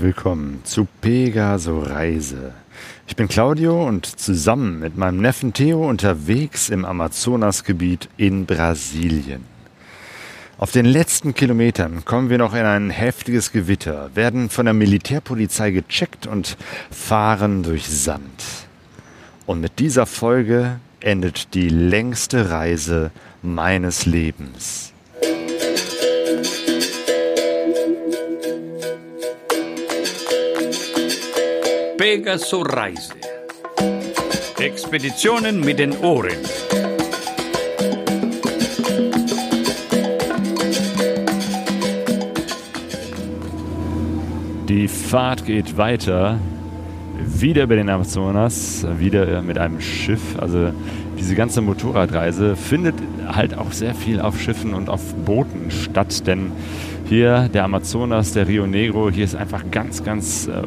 Willkommen 0.00 0.60
zu 0.64 0.86
Pegaso 1.00 1.80
Reise. 1.80 2.52
Ich 3.06 3.16
bin 3.16 3.28
Claudio 3.28 3.86
und 3.86 4.04
zusammen 4.04 4.78
mit 4.78 4.96
meinem 4.96 5.20
Neffen 5.20 5.54
Theo 5.54 5.88
unterwegs 5.88 6.68
im 6.68 6.84
Amazonasgebiet 6.84 8.08
in 8.16 8.44
Brasilien. 8.44 9.44
Auf 10.58 10.72
den 10.72 10.84
letzten 10.84 11.34
Kilometern 11.34 12.04
kommen 12.04 12.28
wir 12.28 12.38
noch 12.38 12.54
in 12.54 12.64
ein 12.64 12.90
heftiges 12.90 13.52
Gewitter, 13.52 14.10
werden 14.14 14.50
von 14.50 14.66
der 14.66 14.74
Militärpolizei 14.74 15.70
gecheckt 15.70 16.26
und 16.26 16.56
fahren 16.90 17.62
durch 17.62 17.88
Sand. 17.88 18.42
Und 19.46 19.60
mit 19.60 19.78
dieser 19.78 20.06
Folge 20.06 20.78
endet 21.00 21.54
die 21.54 21.68
längste 21.68 22.50
Reise 22.50 23.12
meines 23.42 24.04
Lebens. 24.04 24.92
Pegaso 32.06 32.60
Reise. 32.60 33.14
Expeditionen 34.60 35.58
mit 35.58 35.80
den 35.80 35.90
Ohren. 35.98 36.38
Die 44.68 44.86
Fahrt 44.86 45.46
geht 45.46 45.76
weiter. 45.76 46.38
Wieder 47.24 47.64
über 47.64 47.74
den 47.74 47.88
Amazonas, 47.88 48.86
wieder 49.00 49.42
mit 49.42 49.58
einem 49.58 49.80
Schiff. 49.80 50.38
Also 50.38 50.70
diese 51.18 51.34
ganze 51.34 51.60
Motorradreise 51.60 52.54
findet 52.54 52.94
halt 53.26 53.58
auch 53.58 53.72
sehr 53.72 53.96
viel 53.96 54.20
auf 54.20 54.40
Schiffen 54.40 54.74
und 54.74 54.88
auf 54.88 55.12
Booten 55.24 55.72
statt, 55.72 56.24
denn 56.28 56.52
hier 57.08 57.48
der 57.48 57.64
Amazonas, 57.64 58.32
der 58.32 58.46
Rio 58.46 58.64
Negro, 58.68 59.10
hier 59.10 59.24
ist 59.24 59.34
einfach 59.34 59.64
ganz, 59.72 60.04
ganz 60.04 60.46
äh, 60.46 60.62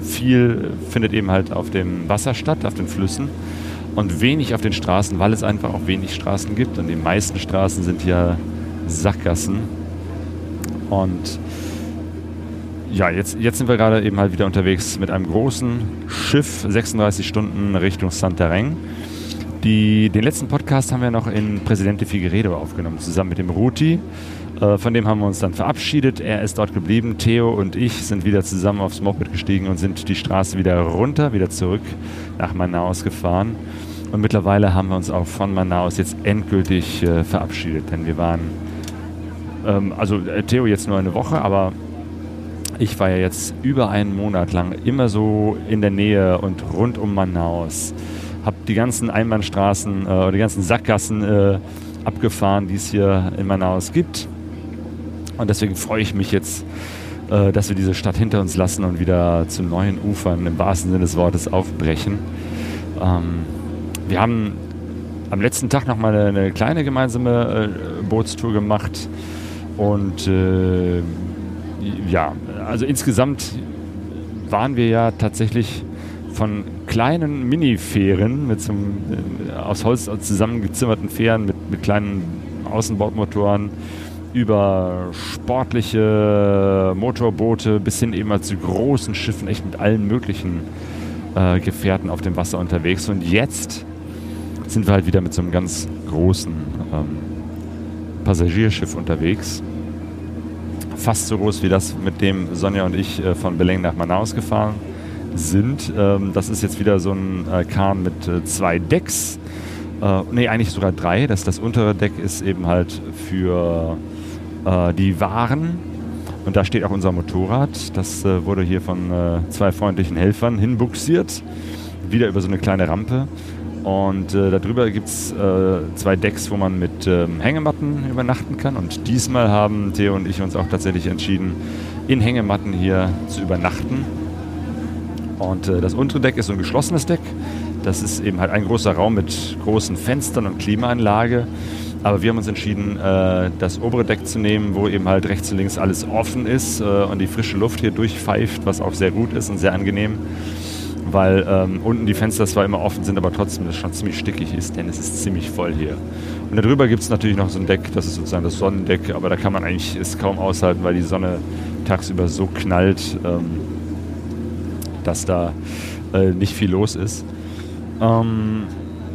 viel 0.00 0.72
findet 0.90 1.12
eben 1.12 1.30
halt 1.30 1.52
auf 1.52 1.70
dem 1.70 2.08
Wasser 2.08 2.34
statt, 2.34 2.64
auf 2.64 2.74
den 2.74 2.86
Flüssen 2.86 3.28
und 3.96 4.20
wenig 4.20 4.54
auf 4.54 4.60
den 4.60 4.72
Straßen, 4.72 5.18
weil 5.18 5.32
es 5.32 5.42
einfach 5.42 5.74
auch 5.74 5.86
wenig 5.86 6.14
Straßen 6.14 6.54
gibt. 6.54 6.78
Und 6.78 6.88
die 6.88 6.96
meisten 6.96 7.38
Straßen 7.38 7.82
sind 7.82 8.04
ja 8.04 8.36
Sackgassen. 8.86 9.60
Und 10.88 11.38
ja, 12.92 13.10
jetzt, 13.10 13.38
jetzt 13.38 13.58
sind 13.58 13.68
wir 13.68 13.76
gerade 13.76 14.02
eben 14.02 14.18
halt 14.18 14.32
wieder 14.32 14.46
unterwegs 14.46 14.98
mit 14.98 15.10
einem 15.10 15.26
großen 15.26 15.80
Schiff, 16.08 16.66
36 16.68 17.26
Stunden 17.26 17.76
Richtung 17.76 18.10
Santarém. 18.10 18.76
Die, 19.62 20.08
den 20.08 20.22
letzten 20.22 20.48
Podcast 20.48 20.90
haben 20.90 21.02
wir 21.02 21.10
noch 21.10 21.26
in 21.26 21.60
Presidente 21.60 22.06
Figueredo 22.06 22.56
aufgenommen, 22.56 22.98
zusammen 22.98 23.28
mit 23.30 23.38
dem 23.38 23.50
Ruti. 23.50 23.98
Äh, 24.60 24.78
von 24.78 24.94
dem 24.94 25.06
haben 25.06 25.20
wir 25.20 25.26
uns 25.26 25.38
dann 25.38 25.54
verabschiedet. 25.54 26.20
Er 26.20 26.42
ist 26.42 26.58
dort 26.58 26.74
geblieben. 26.74 27.16
Theo 27.18 27.50
und 27.50 27.76
ich 27.76 27.92
sind 27.92 28.24
wieder 28.24 28.42
zusammen 28.42 28.80
aufs 28.80 29.00
Moped 29.00 29.32
gestiegen 29.32 29.68
und 29.68 29.78
sind 29.78 30.08
die 30.08 30.14
Straße 30.14 30.58
wieder 30.58 30.80
runter, 30.80 31.32
wieder 31.32 31.50
zurück 31.50 31.82
nach 32.38 32.54
Manaus 32.54 33.04
gefahren. 33.04 33.56
Und 34.12 34.20
mittlerweile 34.20 34.74
haben 34.74 34.88
wir 34.88 34.96
uns 34.96 35.10
auch 35.10 35.26
von 35.26 35.54
Manaus 35.54 35.96
jetzt 35.96 36.16
endgültig 36.24 37.02
äh, 37.02 37.22
verabschiedet, 37.22 37.92
denn 37.92 38.06
wir 38.06 38.16
waren, 38.16 38.40
ähm, 39.66 39.92
also 39.96 40.16
äh, 40.18 40.42
Theo 40.42 40.66
jetzt 40.66 40.88
nur 40.88 40.98
eine 40.98 41.14
Woche, 41.14 41.40
aber 41.40 41.72
ich 42.80 42.98
war 42.98 43.08
ja 43.08 43.18
jetzt 43.18 43.54
über 43.62 43.88
einen 43.88 44.16
Monat 44.16 44.52
lang 44.52 44.72
immer 44.84 45.08
so 45.08 45.56
in 45.68 45.80
der 45.80 45.90
Nähe 45.90 46.38
und 46.38 46.64
rund 46.72 46.98
um 46.98 47.14
Manaus. 47.14 47.94
Hab 48.44 48.66
die 48.66 48.74
ganzen 48.74 49.10
Einbahnstraßen 49.10 50.06
äh, 50.08 50.32
die 50.32 50.38
ganzen 50.38 50.62
Sackgassen 50.62 51.22
äh, 51.22 51.58
abgefahren, 52.04 52.66
die 52.66 52.74
es 52.74 52.90
hier 52.90 53.32
in 53.36 53.46
Manaus 53.46 53.92
gibt. 53.92 54.26
Und 55.40 55.48
deswegen 55.48 55.74
freue 55.74 56.02
ich 56.02 56.14
mich 56.14 56.32
jetzt, 56.32 56.66
äh, 57.30 57.50
dass 57.50 57.70
wir 57.70 57.76
diese 57.76 57.94
Stadt 57.94 58.16
hinter 58.16 58.42
uns 58.42 58.56
lassen 58.56 58.84
und 58.84 59.00
wieder 59.00 59.46
zu 59.48 59.62
neuen 59.62 59.98
Ufern 59.98 60.46
im 60.46 60.58
wahrsten 60.58 60.90
Sinne 60.90 61.02
des 61.02 61.16
Wortes 61.16 61.50
aufbrechen. 61.50 62.18
Ähm, 63.00 63.46
wir 64.06 64.20
haben 64.20 64.52
am 65.30 65.40
letzten 65.40 65.70
Tag 65.70 65.86
nochmal 65.86 66.14
eine, 66.14 66.40
eine 66.40 66.52
kleine 66.52 66.84
gemeinsame 66.84 67.70
äh, 67.70 68.02
Bootstour 68.02 68.52
gemacht. 68.52 69.08
Und 69.78 70.28
äh, 70.28 70.98
ja, 72.06 72.32
also 72.66 72.84
insgesamt 72.84 73.42
waren 74.50 74.76
wir 74.76 74.88
ja 74.88 75.10
tatsächlich 75.12 75.84
von 76.34 76.64
kleinen 76.86 77.48
Minifähren 77.48 78.46
mit 78.46 78.60
so 78.60 78.72
einem, 78.72 78.94
äh, 79.48 79.52
aus 79.52 79.86
Holz 79.86 80.04
zusammengezimmerten 80.04 81.08
Fähren 81.08 81.46
mit, 81.46 81.56
mit 81.70 81.82
kleinen 81.82 82.24
Außenbordmotoren 82.70 83.70
über 84.32 85.08
sportliche 85.12 86.94
Motorboote 86.96 87.80
bis 87.80 87.98
hin 88.00 88.12
eben 88.12 88.28
mal 88.28 88.40
zu 88.40 88.56
großen 88.56 89.14
Schiffen, 89.14 89.48
echt 89.48 89.64
mit 89.64 89.80
allen 89.80 90.06
möglichen 90.06 90.60
äh, 91.34 91.60
Gefährten 91.60 92.10
auf 92.10 92.20
dem 92.20 92.36
Wasser 92.36 92.58
unterwegs. 92.58 93.08
Und 93.08 93.22
jetzt 93.22 93.84
sind 94.66 94.86
wir 94.86 94.94
halt 94.94 95.06
wieder 95.06 95.20
mit 95.20 95.34
so 95.34 95.42
einem 95.42 95.50
ganz 95.50 95.88
großen 96.08 96.52
ähm, 96.92 97.18
Passagierschiff 98.24 98.94
unterwegs. 98.94 99.62
Fast 100.96 101.28
so 101.28 101.38
groß 101.38 101.62
wie 101.62 101.68
das, 101.68 101.96
mit 102.04 102.20
dem 102.20 102.54
Sonja 102.54 102.84
und 102.84 102.94
ich 102.94 103.24
äh, 103.24 103.34
von 103.34 103.58
Beleng 103.58 103.80
nach 103.80 103.96
Manaus 103.96 104.34
gefahren 104.34 104.74
sind. 105.34 105.92
Ähm, 105.96 106.32
das 106.34 106.48
ist 106.48 106.62
jetzt 106.62 106.78
wieder 106.78 107.00
so 107.00 107.12
ein 107.12 107.46
äh, 107.52 107.64
Kahn 107.64 108.02
mit 108.02 108.28
äh, 108.28 108.44
zwei 108.44 108.78
Decks. 108.78 109.38
Äh, 110.02 110.22
nee, 110.30 110.48
eigentlich 110.48 110.70
sogar 110.70 110.92
drei. 110.92 111.26
Das, 111.26 111.44
das 111.44 111.58
untere 111.58 111.94
Deck 111.94 112.12
ist 112.22 112.42
eben 112.42 112.66
halt 112.66 113.00
für 113.28 113.96
äh, 114.64 114.94
die 114.94 115.20
Waren. 115.20 115.78
Und 116.46 116.56
da 116.56 116.64
steht 116.64 116.84
auch 116.84 116.90
unser 116.90 117.12
Motorrad. 117.12 117.96
Das 117.96 118.24
äh, 118.24 118.44
wurde 118.44 118.62
hier 118.62 118.80
von 118.80 119.10
äh, 119.10 119.50
zwei 119.50 119.72
freundlichen 119.72 120.16
Helfern 120.16 120.58
hinbuxiert. 120.58 121.42
Wieder 122.08 122.28
über 122.28 122.40
so 122.40 122.48
eine 122.48 122.58
kleine 122.58 122.88
Rampe. 122.88 123.28
Und 123.84 124.34
äh, 124.34 124.50
darüber 124.50 124.90
gibt 124.90 125.08
es 125.08 125.32
äh, 125.32 125.78
zwei 125.94 126.16
Decks, 126.16 126.50
wo 126.50 126.56
man 126.56 126.78
mit 126.78 127.06
ähm, 127.06 127.40
Hängematten 127.40 128.10
übernachten 128.10 128.56
kann. 128.56 128.76
Und 128.76 129.06
diesmal 129.08 129.48
haben 129.48 129.92
Theo 129.94 130.14
und 130.14 130.28
ich 130.28 130.42
uns 130.42 130.54
auch 130.54 130.66
tatsächlich 130.68 131.06
entschieden, 131.06 131.54
in 132.06 132.20
Hängematten 132.20 132.72
hier 132.72 133.10
zu 133.28 133.40
übernachten. 133.40 134.04
Und 135.38 135.68
äh, 135.68 135.80
das 135.80 135.94
untere 135.94 136.20
Deck 136.20 136.36
ist 136.36 136.46
so 136.46 136.52
ein 136.52 136.58
geschlossenes 136.58 137.06
Deck. 137.06 137.20
Das 137.82 138.02
ist 138.02 138.20
eben 138.22 138.40
halt 138.40 138.50
ein 138.50 138.66
großer 138.66 138.92
Raum 138.92 139.14
mit 139.14 139.56
großen 139.64 139.96
Fenstern 139.96 140.46
und 140.46 140.58
Klimaanlage. 140.58 141.46
Aber 142.02 142.22
wir 142.22 142.30
haben 142.30 142.38
uns 142.38 142.48
entschieden, 142.48 142.98
äh, 142.98 143.50
das 143.58 143.80
obere 143.80 144.04
Deck 144.04 144.26
zu 144.26 144.38
nehmen, 144.38 144.74
wo 144.74 144.88
eben 144.88 145.06
halt 145.06 145.28
rechts 145.28 145.50
und 145.50 145.58
links 145.58 145.76
alles 145.76 146.06
offen 146.08 146.46
ist 146.46 146.80
äh, 146.80 146.84
und 146.84 147.18
die 147.18 147.26
frische 147.26 147.58
Luft 147.58 147.80
hier 147.80 147.90
durchpfeift, 147.90 148.64
was 148.64 148.80
auch 148.80 148.94
sehr 148.94 149.10
gut 149.10 149.34
ist 149.34 149.50
und 149.50 149.58
sehr 149.58 149.74
angenehm. 149.74 150.18
Weil 151.10 151.44
ähm, 151.48 151.80
unten 151.82 152.06
die 152.06 152.14
Fenster 152.14 152.46
zwar 152.46 152.64
immer 152.64 152.80
offen 152.80 153.04
sind, 153.04 153.18
aber 153.18 153.32
trotzdem 153.32 153.66
das 153.66 153.76
schon 153.76 153.92
ziemlich 153.92 154.18
stickig 154.18 154.54
ist, 154.54 154.76
denn 154.76 154.88
es 154.88 154.98
ist 154.98 155.22
ziemlich 155.22 155.50
voll 155.50 155.74
hier. 155.74 155.96
Und 156.50 156.56
darüber 156.56 156.88
gibt 156.88 157.02
es 157.02 157.10
natürlich 157.10 157.36
noch 157.36 157.50
so 157.50 157.58
ein 157.58 157.66
Deck, 157.66 157.92
das 157.94 158.06
ist 158.06 158.14
sozusagen 158.14 158.44
das 158.44 158.58
Sonnendeck, 158.58 159.14
aber 159.14 159.28
da 159.28 159.36
kann 159.36 159.52
man 159.52 159.64
eigentlich 159.64 159.96
es 159.96 160.18
kaum 160.18 160.38
aushalten, 160.38 160.82
weil 160.84 160.94
die 160.94 161.02
Sonne 161.02 161.38
tagsüber 161.84 162.28
so 162.28 162.46
knallt, 162.46 163.18
ähm, 163.24 163.60
dass 165.04 165.24
da 165.24 165.52
äh, 166.14 166.30
nicht 166.30 166.54
viel 166.54 166.70
los 166.70 166.96
ist. 166.96 167.24
Ähm, 168.00 168.64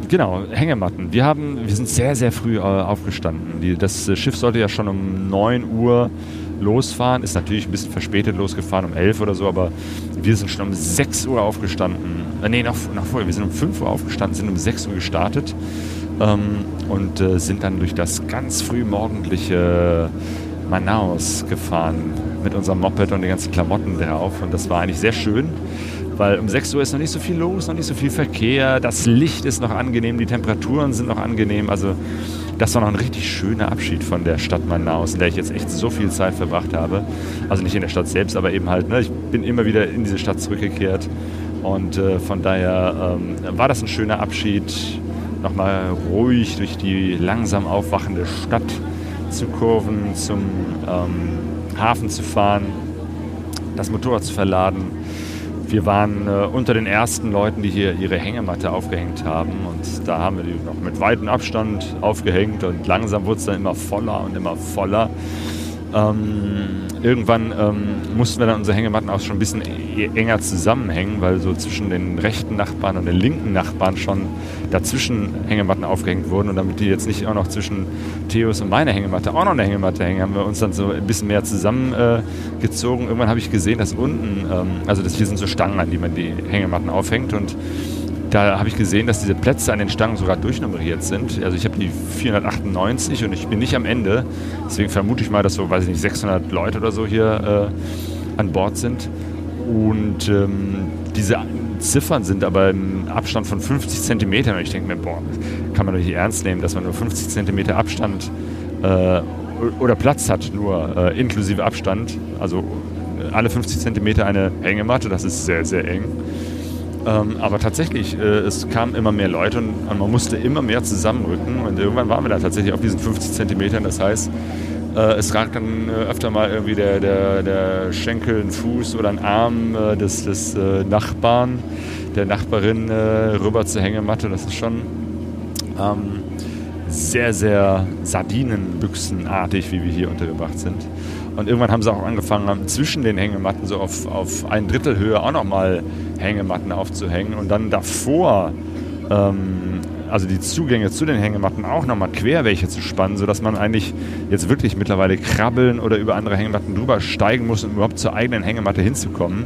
Genau, 0.08 0.44
Hängematten. 0.50 1.12
Wir, 1.12 1.24
haben, 1.24 1.66
wir 1.66 1.74
sind 1.74 1.88
sehr, 1.88 2.14
sehr 2.14 2.30
früh 2.30 2.58
äh, 2.58 2.60
aufgestanden. 2.60 3.60
Die, 3.60 3.74
das 3.74 4.08
äh, 4.08 4.14
Schiff 4.14 4.36
sollte 4.36 4.60
ja 4.60 4.68
schon 4.68 4.86
um 4.86 5.28
9 5.28 5.64
Uhr 5.68 6.10
losfahren. 6.60 7.24
Ist 7.24 7.34
natürlich 7.34 7.66
ein 7.66 7.72
bisschen 7.72 7.90
verspätet 7.90 8.36
losgefahren, 8.36 8.84
um 8.86 8.96
11 8.96 9.20
oder 9.20 9.34
so, 9.34 9.48
aber 9.48 9.72
wir 10.20 10.36
sind 10.36 10.48
schon 10.48 10.68
um 10.68 10.72
6 10.72 11.26
Uhr 11.26 11.42
aufgestanden. 11.42 12.22
Äh, 12.42 12.48
nee, 12.48 12.62
noch, 12.62 12.76
noch 12.94 13.04
vorher. 13.04 13.26
Wir 13.26 13.34
sind 13.34 13.42
um 13.42 13.50
5 13.50 13.80
Uhr 13.80 13.88
aufgestanden, 13.88 14.36
sind 14.36 14.48
um 14.48 14.56
6 14.56 14.86
Uhr 14.86 14.94
gestartet 14.94 15.54
ähm, 16.20 16.64
und 16.88 17.20
äh, 17.20 17.40
sind 17.40 17.64
dann 17.64 17.80
durch 17.80 17.94
das 17.94 18.28
ganz 18.28 18.62
frühmorgendliche 18.62 20.08
Manaus 20.70 21.44
gefahren 21.48 22.12
mit 22.44 22.54
unserem 22.54 22.78
Moped 22.78 23.10
und 23.10 23.22
den 23.22 23.30
ganzen 23.30 23.50
Klamotten 23.50 23.98
drauf. 23.98 24.40
Und 24.40 24.54
das 24.54 24.70
war 24.70 24.82
eigentlich 24.82 24.98
sehr 24.98 25.12
schön 25.12 25.48
weil 26.16 26.38
um 26.38 26.48
6 26.48 26.74
Uhr 26.74 26.82
ist 26.82 26.92
noch 26.92 26.98
nicht 26.98 27.10
so 27.10 27.18
viel 27.18 27.36
los, 27.36 27.66
noch 27.68 27.74
nicht 27.74 27.86
so 27.86 27.94
viel 27.94 28.10
Verkehr, 28.10 28.80
das 28.80 29.06
Licht 29.06 29.44
ist 29.44 29.60
noch 29.60 29.70
angenehm, 29.70 30.18
die 30.18 30.26
Temperaturen 30.26 30.92
sind 30.92 31.08
noch 31.08 31.18
angenehm. 31.18 31.68
Also 31.68 31.94
das 32.58 32.74
war 32.74 32.80
noch 32.82 32.88
ein 32.88 32.96
richtig 32.96 33.30
schöner 33.30 33.70
Abschied 33.70 34.02
von 34.02 34.24
der 34.24 34.38
Stadt 34.38 34.66
Manaus, 34.66 35.12
in 35.12 35.18
der 35.18 35.28
ich 35.28 35.36
jetzt 35.36 35.50
echt 35.50 35.70
so 35.70 35.90
viel 35.90 36.10
Zeit 36.10 36.34
verbracht 36.34 36.74
habe. 36.74 37.04
Also 37.48 37.62
nicht 37.62 37.74
in 37.74 37.82
der 37.82 37.88
Stadt 37.88 38.08
selbst, 38.08 38.36
aber 38.36 38.52
eben 38.52 38.70
halt, 38.70 38.88
ne, 38.88 39.00
ich 39.00 39.10
bin 39.10 39.44
immer 39.44 39.66
wieder 39.66 39.88
in 39.88 40.04
diese 40.04 40.18
Stadt 40.18 40.40
zurückgekehrt. 40.40 41.08
Und 41.62 41.98
äh, 41.98 42.18
von 42.18 42.42
daher 42.42 43.18
ähm, 43.18 43.58
war 43.58 43.68
das 43.68 43.82
ein 43.82 43.88
schöner 43.88 44.20
Abschied, 44.20 44.72
nochmal 45.42 45.90
ruhig 46.10 46.56
durch 46.56 46.78
die 46.78 47.14
langsam 47.14 47.66
aufwachende 47.66 48.24
Stadt 48.24 48.62
zu 49.30 49.46
kurven, 49.46 50.14
zum 50.14 50.40
ähm, 50.88 51.78
Hafen 51.78 52.08
zu 52.08 52.22
fahren, 52.22 52.66
das 53.76 53.90
Motorrad 53.90 54.24
zu 54.24 54.32
verladen 54.32 54.86
wir 55.68 55.84
waren 55.84 56.28
äh, 56.28 56.46
unter 56.46 56.74
den 56.74 56.86
ersten 56.86 57.32
Leuten, 57.32 57.62
die 57.62 57.70
hier 57.70 57.94
ihre 57.94 58.18
Hängematte 58.18 58.70
aufgehängt 58.70 59.24
haben. 59.24 59.52
Und 59.66 60.06
da 60.06 60.18
haben 60.18 60.36
wir 60.36 60.44
die 60.44 60.54
noch 60.64 60.74
mit 60.74 61.00
weitem 61.00 61.28
Abstand 61.28 61.96
aufgehängt. 62.00 62.62
Und 62.64 62.86
langsam 62.86 63.26
wurde 63.26 63.38
es 63.38 63.46
dann 63.46 63.56
immer 63.56 63.74
voller 63.74 64.24
und 64.24 64.36
immer 64.36 64.56
voller. 64.56 65.10
Ähm, 65.94 66.86
irgendwann 67.02 67.52
ähm, 67.58 68.16
mussten 68.16 68.40
wir 68.40 68.46
dann 68.46 68.56
unsere 68.56 68.76
Hängematten 68.76 69.08
auch 69.08 69.20
schon 69.20 69.36
ein 69.36 69.38
bisschen 69.38 69.62
e-, 69.62 70.10
enger 70.14 70.40
zusammenhängen, 70.40 71.20
weil 71.20 71.40
so 71.40 71.54
zwischen 71.54 71.90
den 71.90 72.18
rechten 72.18 72.56
Nachbarn 72.56 72.96
und 72.96 73.06
den 73.06 73.16
linken 73.16 73.52
Nachbarn 73.52 73.96
schon 73.96 74.22
dazwischen 74.70 75.34
Hängematten 75.46 75.84
aufgehängt 75.84 76.28
wurden. 76.30 76.48
Und 76.48 76.56
damit 76.56 76.80
die 76.80 76.86
jetzt 76.86 77.06
nicht 77.06 77.26
auch 77.26 77.34
noch 77.34 77.46
zwischen 77.48 77.86
Theos 78.28 78.60
und 78.60 78.68
meiner 78.68 78.92
Hängematte 78.92 79.32
auch 79.32 79.44
noch 79.44 79.52
eine 79.52 79.62
Hängematte 79.62 80.04
hängen, 80.04 80.22
haben 80.22 80.34
wir 80.34 80.44
uns 80.44 80.58
dann 80.58 80.72
so 80.72 80.90
ein 80.90 81.06
bisschen 81.06 81.28
mehr 81.28 81.44
zusammengezogen. 81.44 83.04
Äh, 83.04 83.08
Irgendwann 83.08 83.28
habe 83.28 83.38
ich 83.38 83.50
gesehen, 83.50 83.78
dass 83.78 83.92
unten, 83.92 84.46
ähm, 84.52 84.66
also 84.86 85.02
das 85.02 85.14
hier 85.14 85.26
sind 85.26 85.38
so 85.38 85.46
Stangen, 85.46 85.78
an 85.78 85.90
die 85.90 85.98
man 85.98 86.14
die 86.14 86.32
Hängematten 86.50 86.90
aufhängt 86.90 87.32
und 87.32 87.56
da 88.36 88.58
habe 88.58 88.68
ich 88.68 88.76
gesehen, 88.76 89.06
dass 89.06 89.20
diese 89.20 89.34
Plätze 89.34 89.72
an 89.72 89.78
den 89.78 89.88
Stangen 89.88 90.18
sogar 90.18 90.36
durchnummeriert 90.36 91.02
sind. 91.02 91.42
Also 91.42 91.56
ich 91.56 91.64
habe 91.64 91.78
die 91.78 91.88
498 91.88 93.24
und 93.24 93.32
ich 93.32 93.46
bin 93.46 93.58
nicht 93.58 93.74
am 93.74 93.86
Ende. 93.86 94.26
Deswegen 94.66 94.90
vermute 94.90 95.24
ich 95.24 95.30
mal, 95.30 95.42
dass 95.42 95.54
so, 95.54 95.70
weiß 95.70 95.84
ich 95.84 95.88
nicht, 95.88 96.02
600 96.02 96.52
Leute 96.52 96.76
oder 96.76 96.92
so 96.92 97.06
hier 97.06 97.70
äh, 98.36 98.38
an 98.38 98.52
Bord 98.52 98.76
sind. 98.76 99.08
Und 99.66 100.28
ähm, 100.28 100.88
diese 101.16 101.38
Ziffern 101.78 102.24
sind 102.24 102.44
aber 102.44 102.68
im 102.68 103.08
Abstand 103.08 103.46
von 103.46 103.58
50 103.58 104.02
Zentimetern. 104.02 104.56
Und 104.56 104.60
ich 104.60 104.70
denke 104.70 104.86
mir, 104.86 104.96
boah, 104.96 105.22
kann 105.72 105.86
man 105.86 105.94
doch 105.94 106.02
nicht 106.02 106.12
ernst 106.12 106.44
nehmen, 106.44 106.60
dass 106.60 106.74
man 106.74 106.84
nur 106.84 106.92
50 106.92 107.30
Zentimeter 107.30 107.78
Abstand 107.78 108.30
äh, 108.82 109.22
oder 109.80 109.94
Platz 109.94 110.28
hat, 110.28 110.50
nur 110.54 110.94
äh, 110.94 111.18
inklusive 111.18 111.64
Abstand. 111.64 112.18
Also 112.38 112.62
alle 113.32 113.48
50 113.48 113.78
Zentimeter 113.78 114.26
eine 114.26 114.52
Hängematte, 114.60 115.08
das 115.08 115.24
ist 115.24 115.46
sehr, 115.46 115.64
sehr 115.64 115.88
eng. 115.88 116.04
Ähm, 117.06 117.36
aber 117.40 117.60
tatsächlich, 117.60 118.18
äh, 118.18 118.22
es 118.22 118.68
kamen 118.68 118.96
immer 118.96 119.12
mehr 119.12 119.28
Leute 119.28 119.58
und, 119.58 119.88
und, 119.88 119.98
man 119.98 120.10
musste 120.10 120.36
immer 120.36 120.60
mehr 120.60 120.82
zusammenrücken. 120.82 121.60
Und 121.60 121.78
irgendwann 121.78 122.08
waren 122.08 122.24
wir 122.24 122.28
dann 122.28 122.42
tatsächlich 122.42 122.72
auf 122.72 122.80
diesen 122.80 122.98
50 122.98 123.32
Zentimetern. 123.32 123.84
Das 123.84 124.00
heißt, 124.00 124.28
äh, 124.96 125.12
es 125.14 125.32
ragt 125.32 125.54
dann 125.54 125.88
äh, 125.88 125.92
öfter 125.92 126.30
mal 126.30 126.50
irgendwie 126.50 126.74
der, 126.74 126.98
der, 126.98 127.42
der 127.44 127.92
Schenkel, 127.92 128.40
ein 128.40 128.50
Fuß 128.50 128.96
oder 128.96 129.10
ein 129.10 129.20
Arm 129.20 129.76
äh, 129.76 129.96
des, 129.96 130.24
des 130.24 130.56
äh, 130.56 130.82
Nachbarn, 130.82 131.60
der 132.16 132.26
Nachbarin 132.26 132.88
äh, 132.88 132.94
rüber 132.94 133.64
zur 133.66 133.82
Hängematte. 133.82 134.28
Das 134.28 134.42
ist 134.44 134.54
schon 134.54 134.82
ähm, 135.78 136.24
sehr, 136.88 137.32
sehr 137.32 137.86
Sardinenbüchsenartig, 138.02 139.70
wie 139.70 139.84
wir 139.84 139.92
hier 139.92 140.10
untergebracht 140.10 140.58
sind. 140.58 140.84
Und 141.36 141.48
irgendwann 141.48 141.70
haben 141.70 141.82
sie 141.82 141.92
auch 141.92 142.02
angefangen, 142.02 142.66
zwischen 142.66 143.02
den 143.02 143.18
Hängematten 143.18 143.66
so 143.66 143.76
auf, 143.76 144.06
auf 144.06 144.50
ein 144.50 144.68
Drittel 144.68 144.96
Höhe 144.96 145.22
auch 145.22 145.32
nochmal 145.32 145.82
Hängematten 146.18 146.72
aufzuhängen 146.72 147.34
und 147.34 147.48
dann 147.48 147.68
davor, 147.68 148.52
ähm, 149.10 149.80
also 150.10 150.26
die 150.26 150.40
Zugänge 150.40 150.90
zu 150.90 151.04
den 151.04 151.16
Hängematten 151.16 151.66
auch 151.66 151.84
nochmal 151.84 152.08
quer 152.08 152.44
welche 152.44 152.68
zu 152.68 152.80
spannen, 152.80 153.18
sodass 153.18 153.42
man 153.42 153.54
eigentlich 153.54 153.92
jetzt 154.30 154.48
wirklich 154.48 154.76
mittlerweile 154.76 155.18
krabbeln 155.18 155.78
oder 155.78 155.98
über 155.98 156.14
andere 156.14 156.36
Hängematten 156.36 156.74
drüber 156.74 157.00
steigen 157.00 157.46
muss, 157.46 157.64
um 157.64 157.72
überhaupt 157.72 157.98
zur 157.98 158.14
eigenen 158.14 158.42
Hängematte 158.42 158.80
hinzukommen. 158.80 159.44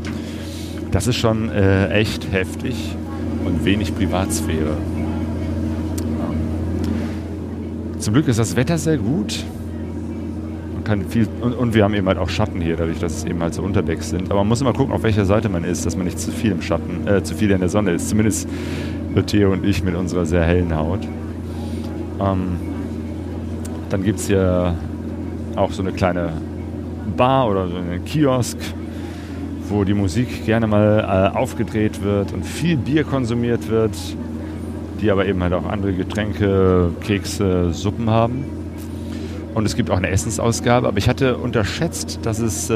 Das 0.92 1.08
ist 1.08 1.16
schon 1.16 1.50
äh, 1.50 1.88
echt 1.88 2.30
heftig 2.30 2.94
und 3.44 3.64
wenig 3.64 3.96
Privatsphäre. 3.96 4.76
Zum 7.98 8.14
Glück 8.14 8.28
ist 8.28 8.38
das 8.38 8.54
Wetter 8.54 8.78
sehr 8.78 8.96
gut 8.96 9.44
kann 10.90 11.04
viel 11.04 11.28
und, 11.40 11.52
und, 11.54 11.72
wir 11.72 11.84
haben 11.84 11.94
eben 11.94 12.08
halt 12.08 12.18
auch 12.18 12.28
Schatten 12.28 12.60
hier, 12.60 12.76
dadurch, 12.76 12.98
dass 12.98 13.18
es 13.18 13.24
eben 13.24 13.40
halt 13.40 13.54
so 13.54 13.62
Unterdecks 13.62 14.10
sind. 14.10 14.28
Aber 14.32 14.40
man 14.40 14.48
muss 14.48 14.60
immer 14.60 14.72
gucken, 14.72 14.92
auf 14.92 15.04
welcher 15.04 15.24
Seite 15.24 15.48
man 15.48 15.62
ist, 15.62 15.86
dass 15.86 15.96
man 15.96 16.04
nicht 16.04 16.18
zu 16.18 16.32
viel 16.32 16.50
im 16.50 16.62
Schatten, 16.62 17.06
äh, 17.06 17.22
zu 17.22 17.36
viel 17.36 17.52
in 17.52 17.60
der 17.60 17.68
Sonne 17.68 17.92
ist. 17.92 18.08
Zumindest 18.08 18.48
Theo 19.26 19.52
und 19.52 19.64
ich 19.64 19.84
mit 19.84 19.94
unserer 19.94 20.26
sehr 20.26 20.42
hellen 20.42 20.74
Haut. 20.76 21.06
Ähm, 22.20 22.56
dann 23.88 24.02
gibt 24.02 24.18
es 24.18 24.26
hier 24.26 24.74
auch 25.54 25.70
so 25.70 25.82
eine 25.82 25.92
kleine 25.92 26.32
Bar 27.16 27.48
oder 27.48 27.68
so 27.68 27.76
einen 27.76 28.04
Kiosk, 28.04 28.58
wo 29.68 29.84
die 29.84 29.94
Musik 29.94 30.44
gerne 30.44 30.66
mal 30.66 31.32
äh, 31.34 31.38
aufgedreht 31.38 32.02
wird 32.02 32.32
und 32.32 32.44
viel 32.44 32.76
Bier 32.76 33.04
konsumiert 33.04 33.68
wird, 33.68 33.96
die 35.00 35.08
aber 35.08 35.24
eben 35.26 35.40
halt 35.40 35.52
auch 35.52 35.68
andere 35.68 35.92
Getränke, 35.92 36.90
Kekse, 37.00 37.72
Suppen 37.72 38.10
haben. 38.10 38.59
Und 39.54 39.66
es 39.66 39.76
gibt 39.76 39.90
auch 39.90 39.96
eine 39.96 40.10
Essensausgabe. 40.10 40.88
Aber 40.88 40.98
ich 40.98 41.08
hatte 41.08 41.36
unterschätzt, 41.36 42.20
dass 42.22 42.38
es 42.38 42.70
äh, 42.70 42.74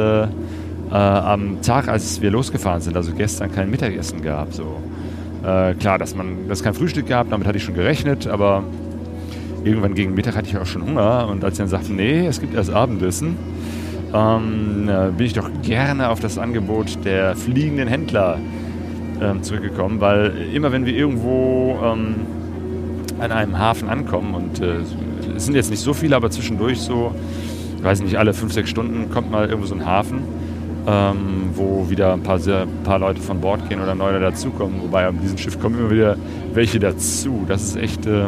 äh, 0.91 0.95
am 0.95 1.63
Tag, 1.63 1.89
als 1.89 2.21
wir 2.21 2.31
losgefahren 2.31 2.81
sind, 2.81 2.97
also 2.97 3.13
gestern, 3.13 3.53
kein 3.53 3.71
Mittagessen 3.71 4.23
gab. 4.23 4.53
So. 4.53 4.83
Äh, 5.45 5.75
klar, 5.75 5.99
dass 5.99 6.15
man 6.15 6.49
das 6.49 6.63
kein 6.63 6.75
Frühstück 6.75 7.07
gab, 7.07 7.31
damit 7.31 7.47
hatte 7.47 7.59
ich 7.59 7.65
schon 7.65 7.75
gerechnet, 7.75 8.27
aber 8.27 8.65
irgendwann 9.65 9.95
gegen 9.95 10.15
Mittag 10.15 10.37
hatte 10.37 10.49
ich 10.49 10.57
auch 10.57 10.67
schon 10.67 10.85
Hunger. 10.85 11.29
Und 11.29 11.45
als 11.45 11.57
sie 11.57 11.63
dann 11.63 11.69
sagten, 11.69 11.97
nee, 11.97 12.27
es 12.27 12.41
gibt 12.41 12.55
erst 12.55 12.71
Abendessen, 12.71 13.37
ähm, 14.13 14.89
bin 15.17 15.27
ich 15.27 15.33
doch 15.33 15.51
gerne 15.63 16.09
auf 16.09 16.21
das 16.21 16.39
Angebot 16.39 17.05
der 17.05 17.35
fliegenden 17.35 17.89
Händler 17.89 18.39
ähm, 19.21 19.43
zurückgekommen, 19.43 20.01
weil 20.01 20.33
immer 20.53 20.73
wenn 20.73 20.87
wir 20.87 20.95
irgendwo 20.95 21.79
ähm, 21.85 22.15
an 23.19 23.33
einem 23.33 23.59
Hafen 23.59 23.89
ankommen 23.89 24.35
und 24.35 24.61
äh, 24.61 24.77
es 25.37 25.45
sind 25.45 25.55
jetzt 25.55 25.71
nicht 25.71 25.83
so 25.83 25.93
viele, 25.93 26.17
aber 26.17 26.31
zwischendurch 26.31 26.81
so, 26.81 27.15
ich 27.77 27.85
weiß 27.85 28.03
nicht, 28.03 28.17
alle 28.17 28.35
fünf, 28.35 28.53
sechs 28.53 28.71
Stunden 28.71 29.11
kommt 29.11 29.31
mal 29.31 29.49
irgendwo 29.49 29.67
so 29.67 29.75
ein 29.75 29.85
Hafen, 29.85 30.23
ähm, 30.87 31.51
wo 31.55 31.89
wieder 31.89 32.13
ein 32.13 32.23
paar, 32.23 32.39
sehr, 32.39 32.67
paar 32.85 32.99
Leute 32.99 33.21
von 33.21 33.41
Bord 33.41 33.69
gehen 33.69 33.81
oder 33.81 33.95
neue 33.95 34.21
dazukommen. 34.21 34.83
Wobei 34.83 35.07
an 35.07 35.21
diesem 35.21 35.39
Schiff 35.39 35.59
kommen 35.59 35.79
immer 35.79 35.91
wieder 35.91 36.17
welche 36.53 36.79
dazu. 36.79 37.45
Das 37.47 37.63
ist 37.63 37.77
echt 37.77 38.07
äh, 38.07 38.27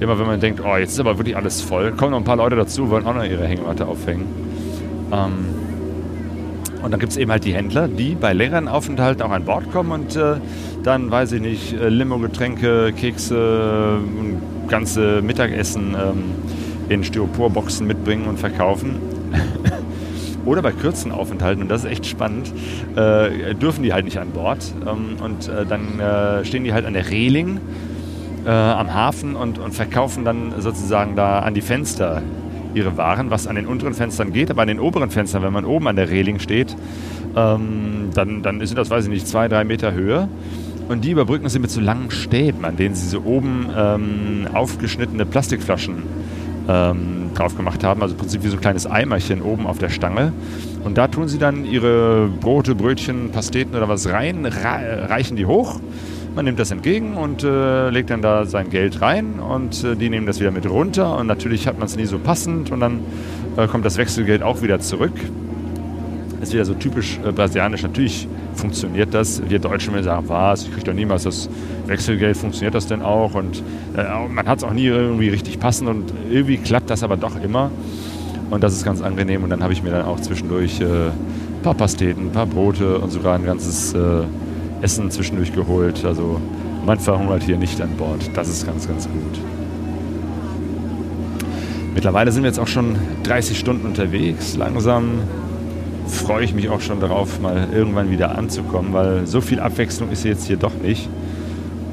immer, 0.00 0.18
wenn 0.18 0.26
man 0.26 0.40
denkt, 0.40 0.60
oh, 0.64 0.76
jetzt 0.76 0.92
ist 0.92 1.00
aber 1.00 1.18
wirklich 1.18 1.36
alles 1.36 1.60
voll, 1.60 1.92
kommen 1.92 2.12
noch 2.12 2.18
ein 2.18 2.24
paar 2.24 2.36
Leute 2.36 2.56
dazu, 2.56 2.90
wollen 2.90 3.06
auch 3.06 3.14
noch 3.14 3.24
ihre 3.24 3.46
Hängematte 3.46 3.86
aufhängen. 3.86 4.24
Ähm, 5.12 5.69
und 6.82 6.90
dann 6.90 7.00
gibt 7.00 7.12
es 7.12 7.18
eben 7.18 7.30
halt 7.30 7.44
die 7.44 7.54
Händler, 7.54 7.88
die 7.88 8.14
bei 8.14 8.32
längeren 8.32 8.68
Aufenthalten 8.68 9.22
auch 9.22 9.30
an 9.30 9.44
Bord 9.44 9.70
kommen 9.70 9.92
und 9.92 10.16
äh, 10.16 10.36
dann, 10.82 11.10
weiß 11.10 11.32
ich 11.32 11.40
nicht, 11.40 11.72
äh, 11.74 11.88
Limo, 11.88 12.18
Getränke, 12.18 12.92
Kekse 12.92 13.98
und 13.98 14.40
ganze 14.68 15.20
Mittagessen 15.22 15.94
ähm, 15.94 16.24
in 16.88 17.04
Styroporboxen 17.04 17.86
mitbringen 17.86 18.26
und 18.26 18.38
verkaufen. 18.38 18.96
Oder 20.46 20.62
bei 20.62 20.72
kürzen 20.72 21.12
Aufenthalten, 21.12 21.62
und 21.62 21.68
das 21.68 21.84
ist 21.84 21.90
echt 21.90 22.06
spannend, 22.06 22.52
äh, 22.96 23.54
dürfen 23.54 23.82
die 23.82 23.92
halt 23.92 24.06
nicht 24.06 24.18
an 24.18 24.30
Bord. 24.30 24.72
Ähm, 24.88 25.16
und 25.22 25.48
äh, 25.48 25.66
dann 25.66 26.00
äh, 26.00 26.44
stehen 26.44 26.64
die 26.64 26.72
halt 26.72 26.86
an 26.86 26.94
der 26.94 27.10
Reling 27.10 27.60
äh, 28.46 28.50
am 28.50 28.94
Hafen 28.94 29.36
und, 29.36 29.58
und 29.58 29.72
verkaufen 29.72 30.24
dann 30.24 30.54
sozusagen 30.58 31.14
da 31.14 31.40
an 31.40 31.52
die 31.52 31.60
Fenster 31.60 32.22
ihre 32.74 32.96
Waren, 32.96 33.30
was 33.30 33.46
an 33.46 33.56
den 33.56 33.66
unteren 33.66 33.94
Fenstern 33.94 34.32
geht, 34.32 34.50
aber 34.50 34.62
an 34.62 34.68
den 34.68 34.80
oberen 34.80 35.10
Fenstern, 35.10 35.42
wenn 35.42 35.52
man 35.52 35.64
oben 35.64 35.88
an 35.88 35.96
der 35.96 36.10
Reling 36.10 36.38
steht, 36.38 36.76
ähm, 37.36 38.10
dann, 38.14 38.42
dann 38.42 38.64
sind 38.66 38.76
das, 38.76 38.90
weiß 38.90 39.04
ich 39.04 39.10
nicht, 39.10 39.26
zwei, 39.26 39.48
drei 39.48 39.64
Meter 39.64 39.92
Höhe. 39.92 40.28
Und 40.88 41.04
die 41.04 41.12
überbrücken 41.12 41.48
sie 41.48 41.60
mit 41.60 41.70
so 41.70 41.80
langen 41.80 42.10
Stäben, 42.10 42.64
an 42.64 42.76
denen 42.76 42.96
sie 42.96 43.06
so 43.06 43.22
oben 43.22 43.68
ähm, 43.76 44.48
aufgeschnittene 44.52 45.24
Plastikflaschen 45.24 46.02
ähm, 46.68 47.30
drauf 47.34 47.56
gemacht 47.56 47.84
haben. 47.84 48.02
Also 48.02 48.14
im 48.14 48.18
Prinzip 48.18 48.42
wie 48.42 48.48
so 48.48 48.56
ein 48.56 48.60
kleines 48.60 48.86
Eimerchen 48.86 49.40
oben 49.40 49.66
auf 49.66 49.78
der 49.78 49.88
Stange. 49.88 50.32
Und 50.82 50.98
da 50.98 51.06
tun 51.06 51.28
sie 51.28 51.38
dann 51.38 51.64
ihre 51.64 52.28
Brote, 52.40 52.74
Brötchen, 52.74 53.30
Pasteten 53.30 53.76
oder 53.76 53.88
was 53.88 54.08
rein, 54.08 54.46
reichen 54.46 55.36
die 55.36 55.46
hoch. 55.46 55.78
Man 56.40 56.46
nimmt 56.46 56.58
das 56.58 56.70
entgegen 56.70 57.18
und 57.18 57.44
äh, 57.44 57.90
legt 57.90 58.08
dann 58.08 58.22
da 58.22 58.46
sein 58.46 58.70
Geld 58.70 59.02
rein 59.02 59.40
und 59.40 59.84
äh, 59.84 59.94
die 59.94 60.08
nehmen 60.08 60.24
das 60.24 60.40
wieder 60.40 60.50
mit 60.50 60.64
runter. 60.64 61.18
Und 61.18 61.26
natürlich 61.26 61.66
hat 61.66 61.78
man 61.78 61.84
es 61.86 61.96
nie 61.96 62.06
so 62.06 62.18
passend 62.18 62.72
und 62.72 62.80
dann 62.80 63.00
äh, 63.58 63.66
kommt 63.66 63.84
das 63.84 63.98
Wechselgeld 63.98 64.42
auch 64.42 64.62
wieder 64.62 64.80
zurück. 64.80 65.12
Das 66.38 66.48
ist 66.48 66.54
wieder 66.54 66.64
so 66.64 66.72
typisch 66.72 67.20
äh, 67.22 67.30
brasilianisch. 67.30 67.82
Natürlich 67.82 68.26
funktioniert 68.54 69.12
das. 69.12 69.42
Wir 69.50 69.58
Deutschen 69.58 69.92
werden 69.92 70.04
sagen, 70.04 70.30
was, 70.30 70.62
ich 70.62 70.72
kriege 70.72 70.86
doch 70.86 70.94
niemals 70.94 71.24
das 71.24 71.50
Wechselgeld, 71.84 72.38
funktioniert 72.38 72.74
das 72.74 72.86
denn 72.86 73.02
auch? 73.02 73.34
Und 73.34 73.62
äh, 73.94 74.26
man 74.26 74.46
hat 74.46 74.60
es 74.60 74.64
auch 74.64 74.72
nie 74.72 74.86
irgendwie 74.86 75.28
richtig 75.28 75.60
passend 75.60 75.90
und 75.90 76.10
irgendwie 76.30 76.56
klappt 76.56 76.88
das 76.88 77.02
aber 77.02 77.18
doch 77.18 77.38
immer. 77.44 77.70
Und 78.48 78.64
das 78.64 78.72
ist 78.72 78.82
ganz 78.86 79.02
angenehm. 79.02 79.44
Und 79.44 79.50
dann 79.50 79.62
habe 79.62 79.74
ich 79.74 79.82
mir 79.82 79.90
dann 79.90 80.06
auch 80.06 80.20
zwischendurch 80.20 80.80
äh, 80.80 80.84
ein 80.84 81.62
paar 81.62 81.74
Pasteten, 81.74 82.28
ein 82.28 82.32
paar 82.32 82.46
Brote 82.46 82.98
und 82.98 83.10
sogar 83.10 83.34
ein 83.34 83.44
ganzes 83.44 83.92
äh, 83.92 84.22
Essen 84.82 85.10
zwischendurch 85.10 85.52
geholt. 85.52 86.04
Also 86.04 86.40
man 86.86 86.98
verhungert 86.98 87.42
hier 87.42 87.56
nicht 87.56 87.80
an 87.80 87.96
Bord. 87.96 88.30
Das 88.34 88.48
ist 88.48 88.66
ganz, 88.66 88.88
ganz 88.88 89.08
gut. 89.08 89.40
Mittlerweile 91.94 92.32
sind 92.32 92.42
wir 92.42 92.48
jetzt 92.48 92.60
auch 92.60 92.68
schon 92.68 92.96
30 93.24 93.58
Stunden 93.58 93.86
unterwegs. 93.86 94.56
Langsam 94.56 95.20
freue 96.06 96.44
ich 96.44 96.54
mich 96.54 96.68
auch 96.68 96.80
schon 96.80 97.00
darauf, 97.00 97.40
mal 97.40 97.68
irgendwann 97.72 98.10
wieder 98.10 98.36
anzukommen, 98.36 98.92
weil 98.92 99.26
so 99.26 99.40
viel 99.40 99.60
Abwechslung 99.60 100.10
ist 100.10 100.24
jetzt 100.24 100.46
hier 100.46 100.56
doch 100.56 100.74
nicht. 100.74 101.08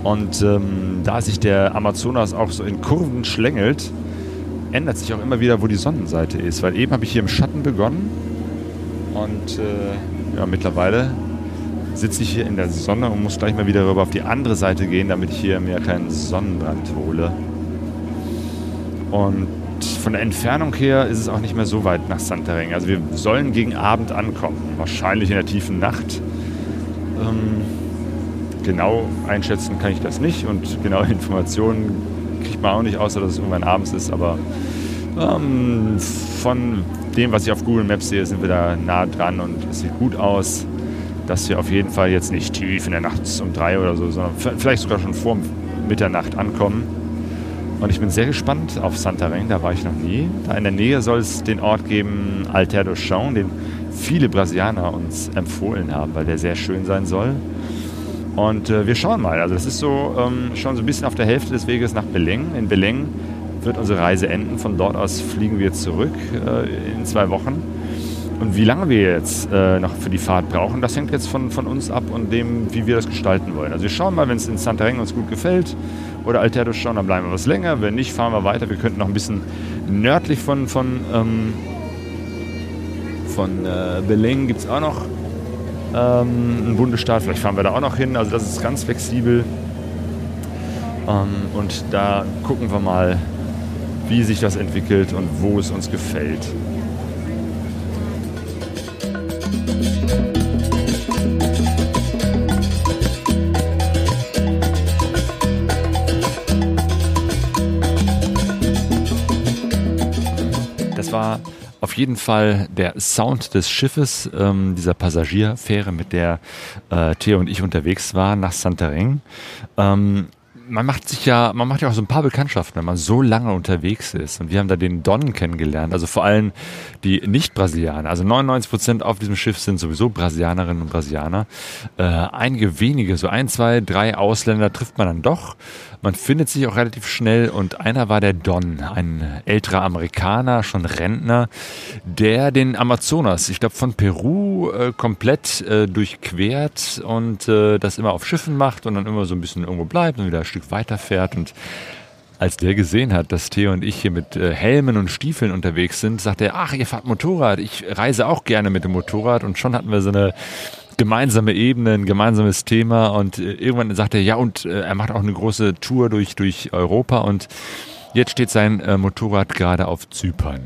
Und 0.03 0.41
ähm, 0.41 1.01
da 1.03 1.21
sich 1.21 1.39
der 1.39 1.75
Amazonas 1.75 2.33
auch 2.33 2.51
so 2.51 2.63
in 2.63 2.81
Kurven 2.81 3.25
schlängelt, 3.25 3.91
ändert 4.71 4.97
sich 4.97 5.13
auch 5.13 5.21
immer 5.21 5.39
wieder, 5.39 5.61
wo 5.61 5.67
die 5.67 5.75
Sonnenseite 5.75 6.37
ist. 6.37 6.63
Weil 6.63 6.77
eben 6.77 6.91
habe 6.91 7.03
ich 7.03 7.11
hier 7.11 7.21
im 7.21 7.27
Schatten 7.27 7.63
begonnen 7.63 8.09
und 9.13 9.59
äh, 9.59 10.37
ja, 10.37 10.45
mittlerweile 10.45 11.11
sitze 11.97 12.23
ich 12.23 12.29
hier 12.29 12.45
in 12.45 12.55
der 12.55 12.69
Sonne 12.69 13.09
und 13.09 13.23
muss 13.23 13.37
gleich 13.37 13.55
mal 13.55 13.67
wieder 13.67 13.87
rüber 13.89 14.03
auf 14.03 14.09
die 14.09 14.21
andere 14.21 14.55
Seite 14.55 14.87
gehen, 14.87 15.09
damit 15.09 15.31
ich 15.31 15.37
hier 15.37 15.59
mir 15.59 15.79
keinen 15.79 16.11
Sonnenbrand 16.11 16.93
hole. 16.95 17.31
Und 19.11 19.47
von 20.01 20.13
der 20.13 20.21
Entfernung 20.21 20.73
her 20.75 21.07
ist 21.07 21.19
es 21.19 21.29
auch 21.29 21.39
nicht 21.39 21.55
mehr 21.55 21.65
so 21.65 21.83
weit 21.83 22.07
nach 22.09 22.19
Santareng. 22.19 22.73
Also 22.73 22.87
wir 22.87 22.99
sollen 23.13 23.51
gegen 23.51 23.75
Abend 23.75 24.11
ankommen, 24.11 24.75
wahrscheinlich 24.77 25.29
in 25.29 25.35
der 25.35 25.45
tiefen 25.45 25.79
Nacht. 25.79 26.21
Ähm, 27.21 27.61
genau 28.63 29.07
einschätzen 29.27 29.79
kann 29.79 29.91
ich 29.91 30.01
das 30.01 30.19
nicht 30.19 30.45
und 30.45 30.83
genaue 30.83 31.07
Informationen 31.09 31.91
kriegt 32.43 32.61
man 32.61 32.71
auch 32.71 32.83
nicht, 32.83 32.97
außer 32.97 33.19
dass 33.19 33.33
es 33.33 33.37
irgendwann 33.37 33.63
abends 33.63 33.93
ist. 33.93 34.11
Aber 34.11 34.37
ähm, 35.19 35.97
von 36.41 36.83
dem, 37.15 37.31
was 37.31 37.45
ich 37.45 37.51
auf 37.51 37.63
Google 37.65 37.85
Maps 37.85 38.09
sehe, 38.09 38.25
sind 38.25 38.41
wir 38.41 38.49
da 38.49 38.75
nah 38.75 39.05
dran 39.07 39.39
und 39.39 39.55
es 39.71 39.79
sieht 39.79 39.97
gut 39.97 40.15
aus, 40.15 40.67
dass 41.27 41.47
wir 41.49 41.59
auf 41.59 41.69
jeden 41.69 41.89
Fall 41.89 42.09
jetzt 42.09 42.31
nicht 42.31 42.53
tief 42.53 42.85
in 42.85 42.91
der 42.91 43.01
Nacht 43.01 43.21
um 43.41 43.53
drei 43.53 43.77
oder 43.77 43.95
so, 43.95 44.09
sondern 44.09 44.33
vielleicht 44.57 44.81
sogar 44.81 44.99
schon 44.99 45.13
vor 45.13 45.37
Mitternacht 45.87 46.37
ankommen. 46.37 46.83
Und 47.79 47.91
ich 47.91 47.99
bin 47.99 48.09
sehr 48.09 48.25
gespannt 48.25 48.79
auf 48.81 48.95
Santarém, 48.95 49.47
da 49.49 49.61
war 49.61 49.71
ich 49.71 49.83
noch 49.83 49.93
nie. 49.93 50.27
Da 50.47 50.55
in 50.55 50.63
der 50.63 50.73
Nähe 50.73 51.01
soll 51.01 51.19
es 51.19 51.43
den 51.43 51.59
Ort 51.59 51.87
geben, 51.87 52.47
Alter 52.51 52.83
do 52.83 52.93
Chão, 52.93 53.33
den 53.33 53.51
viele 53.91 54.29
Brasilianer 54.29 54.93
uns 54.93 55.29
empfohlen 55.35 55.93
haben, 55.93 56.15
weil 56.15 56.25
der 56.25 56.39
sehr 56.39 56.55
schön 56.55 56.85
sein 56.85 57.05
soll. 57.05 57.35
Und 58.35 58.69
äh, 58.69 58.87
wir 58.87 58.95
schauen 58.95 59.21
mal. 59.21 59.41
Also 59.41 59.53
das 59.53 59.65
ist 59.65 59.79
so 59.79 60.15
ähm, 60.17 60.55
schon 60.55 60.75
so 60.75 60.81
ein 60.81 60.85
bisschen 60.85 61.05
auf 61.05 61.15
der 61.15 61.25
Hälfte 61.25 61.51
des 61.51 61.67
Weges 61.67 61.93
nach 61.93 62.03
Beleng. 62.03 62.55
In 62.57 62.67
Beleng 62.67 63.07
wird 63.61 63.77
unsere 63.77 63.99
Reise 63.99 64.27
enden. 64.27 64.57
Von 64.57 64.77
dort 64.77 64.95
aus 64.95 65.21
fliegen 65.21 65.59
wir 65.59 65.73
zurück 65.73 66.13
äh, 66.33 66.95
in 66.95 67.05
zwei 67.05 67.29
Wochen. 67.29 67.61
Und 68.39 68.55
wie 68.55 68.65
lange 68.65 68.87
wir 68.87 69.13
jetzt 69.13 69.49
äh, 69.51 69.79
noch 69.79 69.95
für 69.95 70.11
die 70.11 70.19
Fahrt 70.19 70.49
brauchen, 70.49 70.79
das 70.79 70.95
hängt 70.95 71.11
jetzt 71.11 71.27
von, 71.27 71.49
von 71.49 71.65
uns 71.65 71.89
ab 71.89 72.03
und 72.11 72.31
dem, 72.31 72.71
wie 72.71 72.85
wir 72.85 72.95
das 72.95 73.07
gestalten 73.07 73.55
wollen. 73.55 73.73
Also 73.73 73.83
wir 73.83 73.89
schauen 73.89 74.13
mal, 74.13 74.29
wenn 74.29 74.37
es 74.37 74.47
in 74.47 74.57
Santarém 74.57 74.99
uns 74.99 75.15
gut 75.15 75.27
gefällt 75.27 75.75
oder 76.23 76.41
Alterdo 76.41 76.71
schauen, 76.71 76.97
dann 76.97 77.07
bleiben 77.07 77.27
wir 77.27 77.33
was 77.33 77.47
länger. 77.47 77.81
Wenn 77.81 77.95
nicht, 77.95 78.13
fahren 78.13 78.33
wir 78.33 78.43
weiter. 78.43 78.69
Wir 78.69 78.77
könnten 78.77 78.99
noch 78.99 79.07
ein 79.07 79.13
bisschen 79.13 79.41
nördlich 79.89 80.37
von, 80.37 80.67
von, 80.67 80.99
ähm, 81.11 81.53
von 83.27 83.65
äh, 83.65 84.01
Belém 84.07 84.45
gibt 84.45 84.59
es 84.59 84.69
auch 84.69 84.81
noch 84.81 85.05
ähm, 85.95 86.57
einen 86.63 86.75
Bundesstaat. 86.77 87.23
Vielleicht 87.23 87.39
fahren 87.39 87.55
wir 87.55 87.63
da 87.63 87.71
auch 87.71 87.81
noch 87.81 87.97
hin. 87.97 88.15
Also 88.15 88.31
das 88.31 88.43
ist 88.43 88.61
ganz 88.61 88.83
flexibel. 88.83 89.43
Ähm, 91.07 91.27
und 91.55 91.85
da 91.89 92.23
gucken 92.43 92.71
wir 92.71 92.79
mal, 92.79 93.17
wie 94.09 94.21
sich 94.21 94.39
das 94.39 94.55
entwickelt 94.55 95.13
und 95.13 95.27
wo 95.41 95.57
es 95.57 95.71
uns 95.71 95.89
gefällt. 95.89 96.45
Das 110.95 111.11
war 111.11 111.39
auf 111.79 111.93
jeden 111.93 112.15
Fall 112.15 112.67
der 112.75 112.99
Sound 112.99 113.53
des 113.53 113.69
Schiffes, 113.69 114.29
ähm, 114.37 114.75
dieser 114.75 114.93
Passagierfähre, 114.93 115.91
mit 115.91 116.11
der 116.11 116.39
äh, 116.89 117.15
Theo 117.15 117.39
und 117.39 117.47
ich 117.47 117.61
unterwegs 117.61 118.13
waren 118.13 118.39
nach 118.39 118.51
Santarém. 118.51 119.19
Ähm, 119.77 120.27
man 120.69 120.85
macht 120.85 121.07
sich 121.07 121.25
ja, 121.25 121.51
man 121.53 121.67
macht 121.67 121.81
ja 121.81 121.89
auch 121.89 121.93
so 121.93 122.01
ein 122.01 122.07
paar 122.07 122.23
Bekanntschaften, 122.23 122.75
wenn 122.75 122.85
man 122.85 122.97
so 122.97 123.21
lange 123.21 123.53
unterwegs 123.53 124.13
ist. 124.13 124.41
Und 124.41 124.51
wir 124.51 124.59
haben 124.59 124.67
da 124.67 124.75
den 124.75 125.03
Don 125.03 125.33
kennengelernt, 125.33 125.93
also 125.93 126.07
vor 126.07 126.23
allem 126.23 126.51
die 127.03 127.21
Nicht-Brasilianer. 127.25 128.09
Also 128.09 128.23
99 128.23 128.69
Prozent 128.69 129.03
auf 129.03 129.19
diesem 129.19 129.35
Schiff 129.35 129.57
sind 129.57 129.79
sowieso 129.79 130.09
Brasilianerinnen 130.09 130.83
und 130.83 130.89
Brasilianer. 130.89 131.47
Äh, 131.97 132.03
einige 132.03 132.79
wenige, 132.79 133.17
so 133.17 133.27
ein, 133.27 133.47
zwei, 133.47 133.81
drei 133.81 134.17
Ausländer 134.17 134.71
trifft 134.71 134.97
man 134.97 135.07
dann 135.07 135.21
doch. 135.21 135.55
Man 136.01 136.13
findet 136.13 136.47
sich 136.49 136.67
auch 136.67 136.75
relativ 136.75 137.07
schnell 137.07 137.49
und 137.49 137.81
einer 137.81 138.07
war 138.07 138.21
der 138.21 138.33
Don, 138.33 138.81
ein 138.81 139.41
älterer 139.45 139.81
Amerikaner, 139.81 140.61
schon 140.61 140.85
Rentner, 140.85 141.49
der 142.05 142.51
den 142.51 142.75
Amazonas, 142.75 143.49
ich 143.49 143.59
glaube 143.59 143.75
von 143.75 143.93
Peru 143.93 144.71
äh, 144.71 144.93
komplett 144.95 145.61
äh, 145.61 145.87
durchquert 145.87 147.01
und 147.03 147.47
äh, 147.47 147.79
das 147.79 147.97
immer 147.97 148.13
auf 148.13 148.27
Schiffen 148.27 148.57
macht 148.57 148.85
und 148.85 148.93
dann 148.93 149.07
immer 149.07 149.25
so 149.25 149.33
ein 149.33 149.41
bisschen 149.41 149.63
irgendwo 149.63 149.85
bleibt 149.85 150.19
und 150.19 150.27
wieder 150.27 150.43
Stück 150.57 150.71
weiterfährt 150.71 151.35
und 151.35 151.53
als 152.39 152.57
der 152.57 152.75
gesehen 152.75 153.13
hat, 153.13 153.31
dass 153.31 153.49
Theo 153.49 153.71
und 153.71 153.83
ich 153.83 153.95
hier 153.99 154.11
mit 154.11 154.35
äh, 154.35 154.53
Helmen 154.53 154.97
und 154.97 155.09
Stiefeln 155.09 155.51
unterwegs 155.51 156.01
sind, 156.01 156.21
sagt 156.21 156.41
er, 156.41 156.53
ach, 156.55 156.73
ihr 156.73 156.85
fahrt 156.85 157.05
Motorrad, 157.05 157.59
ich 157.59 157.83
reise 157.89 158.27
auch 158.27 158.43
gerne 158.43 158.69
mit 158.69 158.83
dem 158.83 158.91
Motorrad. 158.91 159.43
Und 159.43 159.57
schon 159.57 159.73
hatten 159.73 159.91
wir 159.91 160.01
so 160.01 160.09
eine 160.09 160.35
gemeinsame 160.97 161.53
Ebene, 161.53 161.93
ein 161.93 162.05
gemeinsames 162.05 162.63
Thema. 162.63 163.07
Und 163.07 163.39
äh, 163.39 163.53
irgendwann 163.53 163.95
sagt 163.95 164.13
er, 164.13 164.21
ja 164.21 164.35
und 164.35 164.65
äh, 164.65 164.81
er 164.81 164.93
macht 164.93 165.09
auch 165.09 165.23
eine 165.23 165.33
große 165.33 165.75
Tour 165.75 166.09
durch, 166.09 166.35
durch 166.35 166.73
Europa. 166.73 167.19
Und 167.19 167.47
jetzt 168.13 168.31
steht 168.31 168.51
sein 168.51 168.83
Motorrad 168.97 169.55
gerade 169.55 169.87
auf 169.87 170.07
Zypern. 170.09 170.61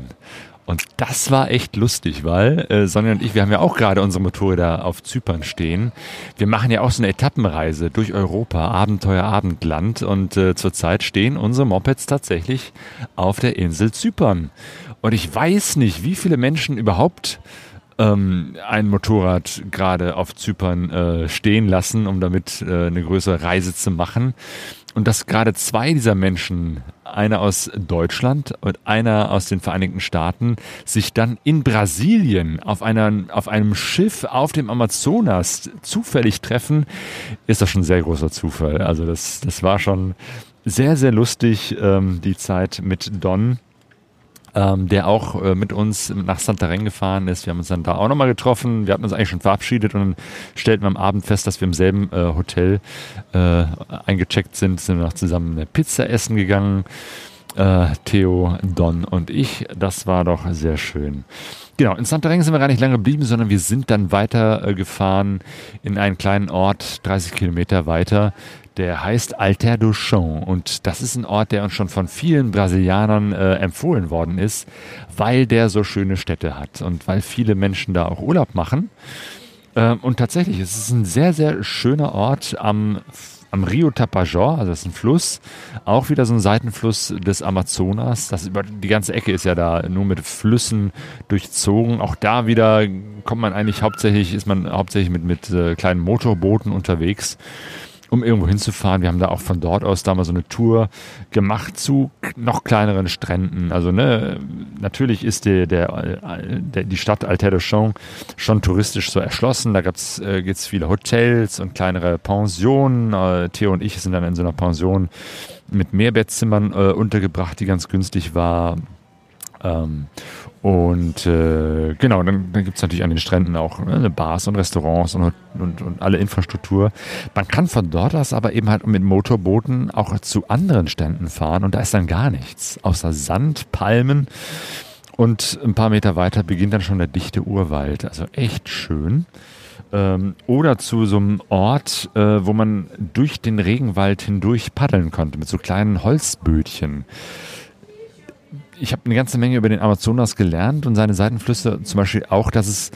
Und 0.64 0.84
das 0.96 1.30
war 1.30 1.50
echt 1.50 1.74
lustig, 1.76 2.22
weil 2.24 2.66
äh, 2.70 2.86
Sonja 2.86 3.12
und 3.12 3.22
ich, 3.22 3.34
wir 3.34 3.42
haben 3.42 3.50
ja 3.50 3.58
auch 3.58 3.76
gerade 3.76 4.00
unsere 4.00 4.22
Motorräder 4.22 4.84
auf 4.84 5.02
Zypern 5.02 5.42
stehen. 5.42 5.92
Wir 6.38 6.46
machen 6.46 6.70
ja 6.70 6.82
auch 6.82 6.90
so 6.90 7.02
eine 7.02 7.10
Etappenreise 7.10 7.90
durch 7.90 8.12
Europa, 8.12 8.68
Abenteuer, 8.68 9.24
Abendland 9.24 10.02
und 10.02 10.36
äh, 10.36 10.54
zurzeit 10.54 11.02
stehen 11.02 11.36
unsere 11.36 11.66
Mopeds 11.66 12.06
tatsächlich 12.06 12.72
auf 13.16 13.40
der 13.40 13.56
Insel 13.56 13.90
Zypern. 13.90 14.50
Und 15.00 15.12
ich 15.14 15.34
weiß 15.34 15.76
nicht, 15.76 16.04
wie 16.04 16.14
viele 16.14 16.36
Menschen 16.36 16.78
überhaupt 16.78 17.40
ähm, 17.98 18.56
ein 18.66 18.88
Motorrad 18.88 19.62
gerade 19.70 20.16
auf 20.16 20.34
Zypern 20.34 20.90
äh, 20.90 21.28
stehen 21.28 21.68
lassen, 21.68 22.06
um 22.06 22.20
damit 22.20 22.62
äh, 22.62 22.86
eine 22.86 23.02
größere 23.02 23.42
Reise 23.42 23.74
zu 23.74 23.90
machen. 23.90 24.34
Und 24.94 25.08
dass 25.08 25.26
gerade 25.26 25.54
zwei 25.54 25.92
dieser 25.92 26.14
Menschen, 26.14 26.82
einer 27.04 27.40
aus 27.40 27.70
Deutschland 27.74 28.54
und 28.60 28.78
einer 28.84 29.30
aus 29.30 29.46
den 29.46 29.60
Vereinigten 29.60 30.00
Staaten, 30.00 30.56
sich 30.84 31.12
dann 31.12 31.38
in 31.44 31.62
Brasilien 31.62 32.60
auf, 32.60 32.82
einer, 32.82 33.24
auf 33.32 33.48
einem 33.48 33.74
Schiff 33.74 34.24
auf 34.24 34.52
dem 34.52 34.70
Amazonas 34.70 35.70
zufällig 35.82 36.40
treffen, 36.40 36.86
ist 37.46 37.62
doch 37.62 37.68
schon 37.68 37.82
ein 37.82 37.84
sehr 37.84 38.02
großer 38.02 38.30
Zufall. 38.30 38.82
Also 38.82 39.06
das, 39.06 39.40
das 39.40 39.62
war 39.62 39.78
schon 39.78 40.14
sehr, 40.64 40.96
sehr 40.96 41.12
lustig, 41.12 41.76
ähm, 41.80 42.20
die 42.22 42.36
Zeit 42.36 42.80
mit 42.82 43.10
Don 43.22 43.58
ähm, 44.54 44.88
der 44.88 45.06
auch 45.06 45.42
äh, 45.42 45.54
mit 45.54 45.72
uns 45.72 46.12
nach 46.14 46.38
Santarém 46.38 46.84
gefahren 46.84 47.28
ist. 47.28 47.46
Wir 47.46 47.52
haben 47.52 47.58
uns 47.58 47.68
dann 47.68 47.82
da 47.82 47.94
auch 47.94 48.08
nochmal 48.08 48.28
getroffen. 48.28 48.86
Wir 48.86 48.94
hatten 48.94 49.04
uns 49.04 49.12
eigentlich 49.12 49.30
schon 49.30 49.40
verabschiedet 49.40 49.94
und 49.94 50.00
dann 50.00 50.16
stellten 50.54 50.82
wir 50.84 50.88
am 50.88 50.96
Abend 50.96 51.24
fest, 51.24 51.46
dass 51.46 51.60
wir 51.60 51.68
im 51.68 51.74
selben 51.74 52.10
äh, 52.12 52.34
Hotel 52.34 52.80
äh, 53.32 53.64
eingecheckt 54.06 54.56
sind, 54.56 54.80
sind 54.80 54.98
wir 54.98 55.04
noch 55.04 55.14
zusammen 55.14 55.56
eine 55.56 55.66
Pizza 55.66 56.08
essen 56.08 56.36
gegangen. 56.36 56.84
Äh, 57.56 57.88
Theo, 58.04 58.56
Don 58.62 59.04
und 59.04 59.30
ich. 59.30 59.66
Das 59.76 60.06
war 60.06 60.24
doch 60.24 60.50
sehr 60.52 60.78
schön. 60.78 61.24
Genau, 61.78 61.96
in 61.96 62.04
Santarém 62.04 62.42
sind 62.42 62.52
wir 62.52 62.58
gar 62.58 62.68
nicht 62.68 62.80
lange 62.80 62.96
geblieben, 62.96 63.24
sondern 63.24 63.48
wir 63.50 63.58
sind 63.58 63.90
dann 63.90 64.12
weiter 64.12 64.66
äh, 64.66 64.74
gefahren 64.74 65.40
in 65.82 65.98
einen 65.98 66.18
kleinen 66.18 66.50
Ort, 66.50 67.06
30 67.06 67.32
Kilometer 67.32 67.86
weiter, 67.86 68.34
der 68.76 69.04
heißt 69.04 69.38
Alter 69.38 69.76
do 69.76 69.90
Chão 69.90 70.42
und 70.42 70.86
das 70.86 71.02
ist 71.02 71.16
ein 71.16 71.24
Ort, 71.24 71.52
der 71.52 71.64
uns 71.64 71.72
schon 71.72 71.88
von 71.88 72.08
vielen 72.08 72.50
Brasilianern 72.50 73.32
äh, 73.32 73.54
empfohlen 73.56 74.10
worden 74.10 74.38
ist, 74.38 74.68
weil 75.16 75.46
der 75.46 75.68
so 75.68 75.84
schöne 75.84 76.16
Städte 76.16 76.58
hat 76.58 76.82
und 76.82 77.06
weil 77.06 77.20
viele 77.20 77.54
Menschen 77.54 77.94
da 77.94 78.06
auch 78.06 78.20
Urlaub 78.20 78.54
machen. 78.54 78.90
Ähm, 79.76 79.98
und 80.02 80.18
tatsächlich, 80.18 80.58
es 80.58 80.76
ist 80.76 80.90
ein 80.90 81.04
sehr, 81.04 81.32
sehr 81.32 81.62
schöner 81.62 82.14
Ort 82.14 82.56
am 82.58 83.00
am 83.52 83.64
Rio 83.64 83.90
Tapajós, 83.90 84.58
also 84.58 84.70
das 84.70 84.80
ist 84.80 84.86
ein 84.86 84.92
Fluss, 84.92 85.42
auch 85.84 86.08
wieder 86.08 86.24
so 86.24 86.32
ein 86.32 86.40
Seitenfluss 86.40 87.14
des 87.18 87.42
Amazonas. 87.42 88.28
Das 88.28 88.50
die 88.50 88.88
ganze 88.88 89.12
Ecke 89.12 89.30
ist 89.30 89.44
ja 89.44 89.54
da 89.54 89.86
nur 89.90 90.06
mit 90.06 90.20
Flüssen 90.20 90.90
durchzogen. 91.28 92.00
Auch 92.00 92.14
da 92.14 92.46
wieder 92.46 92.86
kommt 93.24 93.42
man 93.42 93.52
eigentlich 93.52 93.82
hauptsächlich, 93.82 94.32
ist 94.32 94.46
man 94.46 94.72
hauptsächlich 94.72 95.10
mit, 95.10 95.22
mit 95.22 95.50
äh, 95.50 95.74
kleinen 95.74 96.00
Motorbooten 96.00 96.72
unterwegs 96.72 97.36
um 98.12 98.22
irgendwo 98.22 98.46
hinzufahren. 98.46 99.00
Wir 99.00 99.08
haben 99.08 99.18
da 99.18 99.28
auch 99.28 99.40
von 99.40 99.60
dort 99.60 99.84
aus 99.84 100.02
damals 100.02 100.28
so 100.28 100.34
eine 100.34 100.46
Tour 100.46 100.90
gemacht 101.30 101.80
zu 101.80 102.10
noch 102.36 102.62
kleineren 102.62 103.08
Stränden. 103.08 103.72
Also 103.72 103.90
ne, 103.90 104.38
natürlich 104.78 105.24
ist 105.24 105.46
der, 105.46 105.66
der, 105.66 106.20
der 106.60 106.84
die 106.84 106.98
Stadt 106.98 107.24
Alter 107.24 107.58
schon 107.58 107.94
schon 108.36 108.60
touristisch 108.60 109.10
so 109.10 109.18
erschlossen. 109.18 109.72
Da 109.72 109.80
gibt's 109.80 110.18
äh, 110.18 110.42
gibt's 110.42 110.66
viele 110.66 110.90
Hotels 110.90 111.58
und 111.58 111.74
kleinere 111.74 112.18
Pensionen. 112.18 113.14
Äh, 113.14 113.48
Theo 113.48 113.72
und 113.72 113.82
ich 113.82 113.98
sind 113.98 114.12
dann 114.12 114.24
in 114.24 114.34
so 114.34 114.42
einer 114.42 114.52
Pension 114.52 115.08
mit 115.68 115.94
Mehrbettzimmern 115.94 116.72
äh, 116.72 116.92
untergebracht, 116.92 117.58
die 117.60 117.64
ganz 117.64 117.88
günstig 117.88 118.34
war. 118.34 118.76
Ähm, 119.62 120.06
und 120.62 121.26
äh, 121.26 121.94
genau, 121.94 122.22
dann, 122.22 122.52
dann 122.52 122.64
gibt 122.64 122.76
es 122.76 122.82
natürlich 122.82 123.02
an 123.02 123.10
den 123.10 123.18
Stränden 123.18 123.56
auch 123.56 123.80
ne, 123.80 124.08
Bars 124.10 124.46
und 124.46 124.56
Restaurants 124.56 125.14
und, 125.16 125.32
und, 125.54 125.82
und 125.82 126.00
alle 126.00 126.18
Infrastruktur. 126.18 126.92
Man 127.34 127.48
kann 127.48 127.66
von 127.66 127.90
dort 127.90 128.14
aus 128.14 128.32
aber 128.32 128.52
eben 128.52 128.70
halt 128.70 128.86
mit 128.86 129.02
Motorbooten 129.02 129.90
auch 129.90 130.16
zu 130.20 130.46
anderen 130.48 130.86
Ständen 130.86 131.28
fahren 131.28 131.64
und 131.64 131.74
da 131.74 131.80
ist 131.80 131.94
dann 131.94 132.06
gar 132.06 132.30
nichts, 132.30 132.78
außer 132.82 133.12
Sand, 133.12 133.72
Palmen 133.72 134.28
und 135.16 135.58
ein 135.64 135.74
paar 135.74 135.90
Meter 135.90 136.16
weiter 136.16 136.42
beginnt 136.42 136.72
dann 136.72 136.80
schon 136.80 136.98
der 136.98 137.06
dichte 137.06 137.42
Urwald. 137.42 138.04
Also 138.04 138.26
echt 138.32 138.68
schön. 138.68 139.26
Ähm, 139.92 140.36
oder 140.46 140.78
zu 140.78 141.06
so 141.06 141.18
einem 141.18 141.42
Ort, 141.48 142.08
äh, 142.14 142.46
wo 142.46 142.52
man 142.52 142.86
durch 143.12 143.40
den 143.40 143.58
Regenwald 143.58 144.22
hindurch 144.22 144.74
paddeln 144.74 145.10
konnte 145.10 145.38
mit 145.38 145.48
so 145.48 145.58
kleinen 145.58 146.02
Holzbötchen 146.02 147.04
ich 148.82 148.92
habe 148.92 149.02
eine 149.04 149.14
ganze 149.14 149.38
Menge 149.38 149.56
über 149.56 149.68
den 149.68 149.78
Amazonas 149.78 150.34
gelernt 150.34 150.86
und 150.86 150.96
seine 150.96 151.14
Seitenflüsse, 151.14 151.80
zum 151.84 151.98
Beispiel 151.98 152.26
auch, 152.28 152.50
dass 152.50 152.66
es 152.66 152.90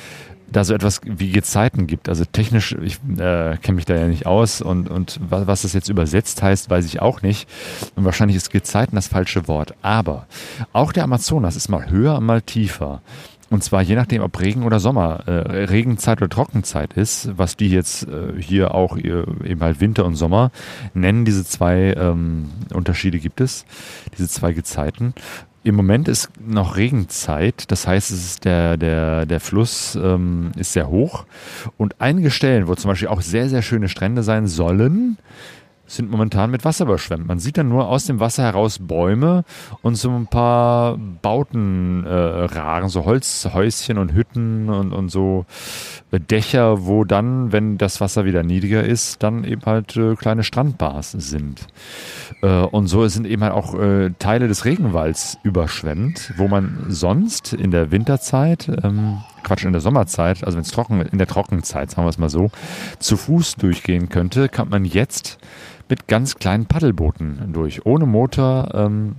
da 0.51 0.65
so 0.65 0.75
etwas 0.75 1.01
wie 1.05 1.31
Gezeiten 1.31 1.87
gibt. 1.87 2.09
Also 2.09 2.25
technisch, 2.25 2.77
ich 2.83 2.99
äh, 3.19 3.57
kenne 3.59 3.77
mich 3.77 3.85
da 3.85 3.95
ja 3.95 4.07
nicht 4.09 4.27
aus 4.27 4.61
und, 4.61 4.89
und 4.89 5.21
was, 5.29 5.47
was 5.47 5.63
das 5.63 5.73
jetzt 5.75 5.89
übersetzt 5.89 6.43
heißt, 6.43 6.71
weiß 6.71 6.87
ich 6.87 7.01
auch 7.01 7.23
nicht. 7.23 7.49
Und 7.95 8.05
wahrscheinlich 8.05 8.37
ist 8.37 8.51
Gezeiten 8.51 8.97
das 8.97 9.09
falsche 9.09 9.47
Wort. 9.49 9.75
Aber 9.83 10.27
auch 10.73 10.93
der 10.93 11.05
Amazonas 11.05 11.57
ist 11.57 11.69
mal 11.69 11.89
höher, 11.89 12.21
mal 12.21 12.43
tiefer. 12.43 13.01
Und 13.49 13.63
zwar 13.63 13.83
je 13.83 13.95
nachdem, 13.95 14.23
ob 14.23 14.41
Regen 14.41 14.65
oder 14.65 14.81
Sommer, 14.81 15.21
äh, 15.27 15.65
Regenzeit 15.65 16.19
oder 16.19 16.29
Trockenzeit 16.29 16.95
ist, 16.95 17.31
was 17.39 17.57
die 17.57 17.69
jetzt 17.69 18.09
äh, 18.09 18.41
hier 18.41 18.75
auch 18.75 18.97
äh, 18.97 19.25
eben 19.45 19.61
halt 19.61 19.81
Winter 19.81 20.05
und 20.05 20.17
Sommer 20.17 20.51
nennen. 20.95 21.25
Diese 21.25 21.45
zwei 21.45 21.95
ähm, 21.97 22.51
Unterschiede 22.75 23.21
gibt 23.21 23.41
es, 23.41 23.65
diese 24.17 24.29
zwei 24.29 24.53
Gezeiten. 24.53 25.15
Im 25.67 25.75
Moment 25.75 26.07
ist 26.07 26.31
noch 26.39 26.77
Regenzeit, 26.77 27.73
das 27.73 27.89
heißt, 27.89 28.13
es 28.13 28.25
ist 28.25 28.45
der, 28.45 28.77
der, 28.77 29.27
der 29.27 29.41
Fluss 29.41 29.99
ähm, 30.01 30.53
ist 30.57 30.75
sehr 30.75 30.89
hoch. 30.89 31.25
Und 31.77 31.97
einige 31.99 32.31
Stellen, 32.31 32.69
wo 32.69 32.77
zum 32.77 32.89
Beispiel 32.89 33.09
auch 33.09 33.21
sehr, 33.21 33.49
sehr 33.49 33.63
schöne 33.63 33.89
Strände 33.89 34.23
sein 34.23 34.47
sollen, 34.47 35.19
sind 35.87 36.11
momentan 36.11 36.51
mit 36.51 36.65
Wasser 36.65 36.85
überschwemmt. 36.85 37.27
Man 37.27 37.39
sieht 37.39 37.59
dann 37.59 37.69
nur 37.69 37.89
aus 37.89 38.07
dem 38.07 38.21
Wasser 38.21 38.43
heraus 38.43 38.79
Bäume 38.81 39.45
und 39.83 39.95
so 39.97 40.11
ein 40.11 40.27
paar 40.27 40.99
Bautenragen, 41.23 42.89
äh, 42.89 42.91
so 42.91 43.05
Holzhäuschen 43.05 43.99
und 43.99 44.13
Hütten 44.13 44.69
und, 44.69 44.93
und 44.93 45.11
so 45.11 45.47
Dächer, 46.13 46.87
wo 46.87 47.05
dann, 47.05 47.53
wenn 47.53 47.79
das 47.79 48.01
Wasser 48.01 48.25
wieder 48.25 48.43
niedriger 48.43 48.85
ist, 48.85 49.23
dann 49.23 49.45
eben 49.45 49.63
halt 49.65 49.97
äh, 49.97 50.15
kleine 50.15 50.45
Strandbars 50.45 51.13
sind. 51.13 51.67
Äh, 52.43 52.49
und 52.49 52.87
so 52.89 53.07
sind 53.09 53.27
eben 53.27 53.43
halt 53.43 53.53
auch 53.53 53.75
äh, 53.75 54.11
Teile 54.19 54.49
des 54.49 54.65
Regenwalds 54.65 55.39
überschwemmt, 55.43 56.33
wo 56.37 56.49
man 56.49 56.87
sonst 56.89 57.53
in 57.53 57.71
der 57.71 57.91
Winterzeit 57.91 58.69
ähm, 58.83 59.19
Quatsch, 59.43 59.65
in 59.65 59.73
der 59.73 59.81
Sommerzeit, 59.81 60.43
also 60.45 60.57
wenn 60.57 60.63
es 60.63 60.71
trocken, 60.73 61.01
in 61.01 61.19
der 61.19 61.29
Trockenzeit, 61.29 61.91
sagen 61.91 62.05
wir 62.05 62.11
es 62.11 62.19
mal 62.19 62.29
so, 62.29 62.51
zu 62.99 63.17
Fuß 63.17 63.57
durchgehen 63.57 64.09
könnte, 64.09 64.49
kann 64.49 64.69
man 64.69 64.85
jetzt 64.85 65.39
mit 65.89 66.09
ganz 66.09 66.37
kleinen 66.37 66.67
Paddelbooten 66.67 67.53
durch, 67.53 67.87
ohne 67.87 68.07
Motor. 68.07 68.71
Ähm, 68.75 69.17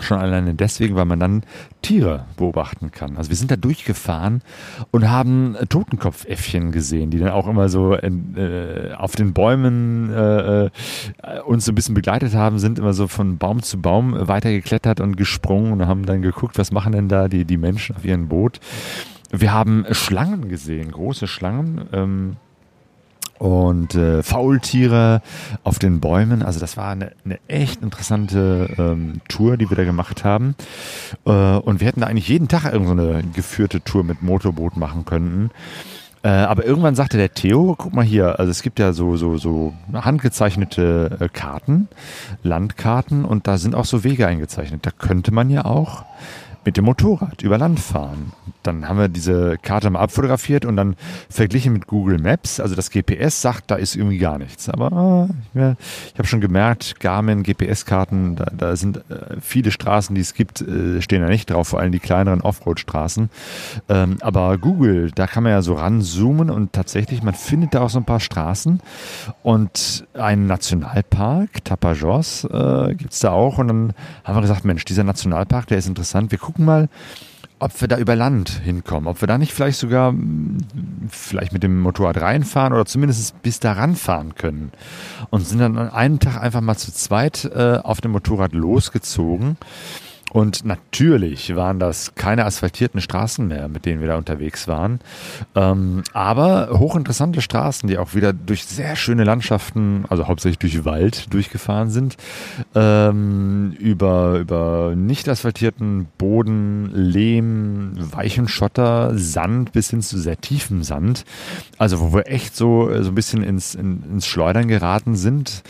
schon 0.00 0.18
alleine 0.18 0.54
deswegen, 0.54 0.96
weil 0.96 1.04
man 1.04 1.20
dann 1.20 1.42
Tiere 1.80 2.24
beobachten 2.36 2.90
kann. 2.90 3.16
Also 3.16 3.30
wir 3.30 3.36
sind 3.36 3.50
da 3.50 3.56
durchgefahren 3.56 4.42
und 4.90 5.08
haben 5.08 5.56
Totenkopfäffchen 5.68 6.72
gesehen, 6.72 7.10
die 7.10 7.18
dann 7.18 7.30
auch 7.30 7.46
immer 7.46 7.68
so 7.68 7.94
in, 7.94 8.36
äh, 8.36 8.94
auf 8.96 9.16
den 9.16 9.32
Bäumen 9.32 10.10
äh, 10.12 10.66
äh, 10.66 10.70
uns 11.44 11.64
so 11.64 11.72
ein 11.72 11.74
bisschen 11.74 11.94
begleitet 11.94 12.34
haben, 12.34 12.58
sind 12.58 12.78
immer 12.78 12.94
so 12.94 13.08
von 13.08 13.38
Baum 13.38 13.62
zu 13.62 13.80
Baum 13.80 14.16
weitergeklettert 14.16 15.00
und 15.00 15.16
gesprungen 15.16 15.72
und 15.72 15.86
haben 15.86 16.06
dann 16.06 16.22
geguckt, 16.22 16.58
was 16.58 16.72
machen 16.72 16.92
denn 16.92 17.08
da 17.08 17.28
die, 17.28 17.44
die 17.44 17.58
Menschen 17.58 17.96
auf 17.96 18.04
ihrem 18.04 18.28
Boot. 18.28 18.60
Wir 19.30 19.52
haben 19.52 19.86
Schlangen 19.92 20.48
gesehen, 20.48 20.92
große 20.92 21.26
Schlangen. 21.26 21.82
Ähm, 21.92 22.36
und 23.42 23.96
äh, 23.96 24.22
Faultiere 24.22 25.20
auf 25.64 25.80
den 25.80 25.98
Bäumen. 25.98 26.44
Also 26.44 26.60
das 26.60 26.76
war 26.76 26.90
eine, 26.90 27.10
eine 27.24 27.40
echt 27.48 27.82
interessante 27.82 28.68
ähm, 28.78 29.20
Tour, 29.26 29.56
die 29.56 29.68
wir 29.68 29.76
da 29.76 29.82
gemacht 29.82 30.22
haben. 30.22 30.54
Äh, 31.26 31.30
und 31.30 31.80
wir 31.80 31.88
hätten 31.88 32.02
da 32.02 32.06
eigentlich 32.06 32.28
jeden 32.28 32.46
Tag 32.46 32.72
irgendeine 32.72 33.24
geführte 33.34 33.80
Tour 33.80 34.04
mit 34.04 34.22
Motorboot 34.22 34.76
machen 34.76 35.04
können. 35.04 35.50
Äh, 36.22 36.28
aber 36.28 36.64
irgendwann 36.64 36.94
sagte 36.94 37.16
der 37.16 37.34
Theo, 37.34 37.74
guck 37.76 37.92
mal 37.92 38.04
hier, 38.04 38.38
also 38.38 38.48
es 38.48 38.62
gibt 38.62 38.78
ja 38.78 38.92
so, 38.92 39.16
so, 39.16 39.36
so 39.38 39.74
handgezeichnete 39.92 41.16
äh, 41.18 41.28
Karten, 41.28 41.88
Landkarten 42.44 43.24
und 43.24 43.48
da 43.48 43.58
sind 43.58 43.74
auch 43.74 43.86
so 43.86 44.04
Wege 44.04 44.24
eingezeichnet. 44.24 44.86
Da 44.86 44.92
könnte 44.92 45.34
man 45.34 45.50
ja 45.50 45.64
auch 45.64 46.04
mit 46.64 46.76
dem 46.76 46.84
Motorrad 46.84 47.42
über 47.42 47.58
Land 47.58 47.80
fahren. 47.80 48.32
Dann 48.62 48.88
haben 48.88 48.98
wir 48.98 49.08
diese 49.08 49.58
Karte 49.60 49.90
mal 49.90 50.00
abfotografiert 50.00 50.64
und 50.64 50.76
dann 50.76 50.96
verglichen 51.28 51.72
mit 51.72 51.86
Google 51.86 52.18
Maps. 52.18 52.60
Also 52.60 52.74
das 52.74 52.90
GPS 52.90 53.42
sagt, 53.42 53.70
da 53.70 53.74
ist 53.74 53.96
irgendwie 53.96 54.18
gar 54.18 54.38
nichts. 54.38 54.68
Aber 54.68 55.28
äh, 55.54 55.58
ja, 55.58 55.76
ich 56.12 56.18
habe 56.18 56.28
schon 56.28 56.40
gemerkt, 56.40 57.00
Garmin, 57.00 57.42
GPS-Karten, 57.42 58.36
da, 58.36 58.46
da, 58.56 58.76
sind 58.76 58.98
äh, 58.98 59.36
viele 59.40 59.70
Straßen, 59.70 60.14
die 60.14 60.20
es 60.20 60.34
gibt, 60.34 60.60
äh, 60.60 61.02
stehen 61.02 61.22
da 61.22 61.28
nicht 61.28 61.50
drauf, 61.50 61.68
vor 61.68 61.80
allem 61.80 61.92
die 61.92 61.98
kleineren 61.98 62.40
Offroad-Straßen. 62.40 63.30
Ähm, 63.88 64.18
aber 64.20 64.58
Google, 64.58 65.10
da 65.12 65.26
kann 65.26 65.42
man 65.42 65.52
ja 65.52 65.62
so 65.62 65.74
ranzoomen 65.74 66.50
und 66.50 66.72
tatsächlich, 66.72 67.22
man 67.22 67.34
findet 67.34 67.74
da 67.74 67.80
auch 67.80 67.90
so 67.90 67.98
ein 67.98 68.04
paar 68.04 68.20
Straßen 68.20 68.80
und 69.42 70.06
einen 70.14 70.46
Nationalpark, 70.46 71.64
Tapajos, 71.64 72.44
äh, 72.44 72.94
gibt 72.94 73.12
es 73.12 73.20
da 73.20 73.30
auch. 73.30 73.58
Und 73.58 73.68
dann 73.68 73.92
haben 74.24 74.36
wir 74.36 74.42
gesagt, 74.42 74.64
Mensch, 74.64 74.84
dieser 74.84 75.04
Nationalpark, 75.04 75.66
der 75.66 75.78
ist 75.78 75.88
interessant. 75.88 76.30
Wir 76.30 76.38
gucken 76.38 76.51
mal, 76.58 76.88
ob 77.58 77.80
wir 77.80 77.86
da 77.86 77.96
über 77.98 78.16
Land 78.16 78.48
hinkommen, 78.48 79.06
ob 79.06 79.20
wir 79.20 79.28
da 79.28 79.38
nicht 79.38 79.52
vielleicht 79.52 79.78
sogar 79.78 80.10
hm, 80.10 80.58
vielleicht 81.08 81.52
mit 81.52 81.62
dem 81.62 81.80
Motorrad 81.80 82.20
reinfahren 82.20 82.72
oder 82.72 82.86
zumindest 82.86 83.40
bis 83.42 83.60
da 83.60 83.72
ranfahren 83.72 84.34
können. 84.34 84.72
Und 85.30 85.46
sind 85.46 85.60
dann 85.60 85.78
an 85.78 85.90
einem 85.90 86.18
Tag 86.18 86.42
einfach 86.42 86.60
mal 86.60 86.76
zu 86.76 86.92
zweit 86.92 87.44
äh, 87.44 87.78
auf 87.82 88.00
dem 88.00 88.10
Motorrad 88.10 88.52
losgezogen 88.52 89.56
und 90.32 90.64
natürlich 90.64 91.54
waren 91.56 91.78
das 91.78 92.14
keine 92.14 92.46
asphaltierten 92.46 93.02
Straßen 93.02 93.46
mehr, 93.46 93.68
mit 93.68 93.84
denen 93.84 94.00
wir 94.00 94.08
da 94.08 94.16
unterwegs 94.16 94.66
waren. 94.66 95.00
Ähm, 95.54 96.04
aber 96.14 96.70
hochinteressante 96.72 97.42
Straßen, 97.42 97.86
die 97.86 97.98
auch 97.98 98.14
wieder 98.14 98.32
durch 98.32 98.64
sehr 98.64 98.96
schöne 98.96 99.24
Landschaften, 99.24 100.06
also 100.08 100.28
hauptsächlich 100.28 100.58
durch 100.58 100.86
Wald 100.86 101.34
durchgefahren 101.34 101.90
sind. 101.90 102.16
Ähm, 102.74 103.76
über, 103.78 104.38
über 104.38 104.94
nicht 104.96 105.28
asphaltierten 105.28 106.06
Boden, 106.16 106.90
Lehm, 106.94 107.92
weichen 107.98 108.48
Schotter, 108.48 109.12
Sand 109.18 109.72
bis 109.72 109.90
hin 109.90 110.00
zu 110.00 110.18
sehr 110.18 110.40
tiefem 110.40 110.82
Sand. 110.82 111.26
Also 111.76 112.00
wo 112.00 112.14
wir 112.14 112.26
echt 112.26 112.56
so, 112.56 112.88
so 113.02 113.10
ein 113.10 113.14
bisschen 113.14 113.42
ins, 113.42 113.74
in, 113.74 114.02
ins 114.10 114.26
Schleudern 114.26 114.66
geraten 114.66 115.14
sind 115.14 115.62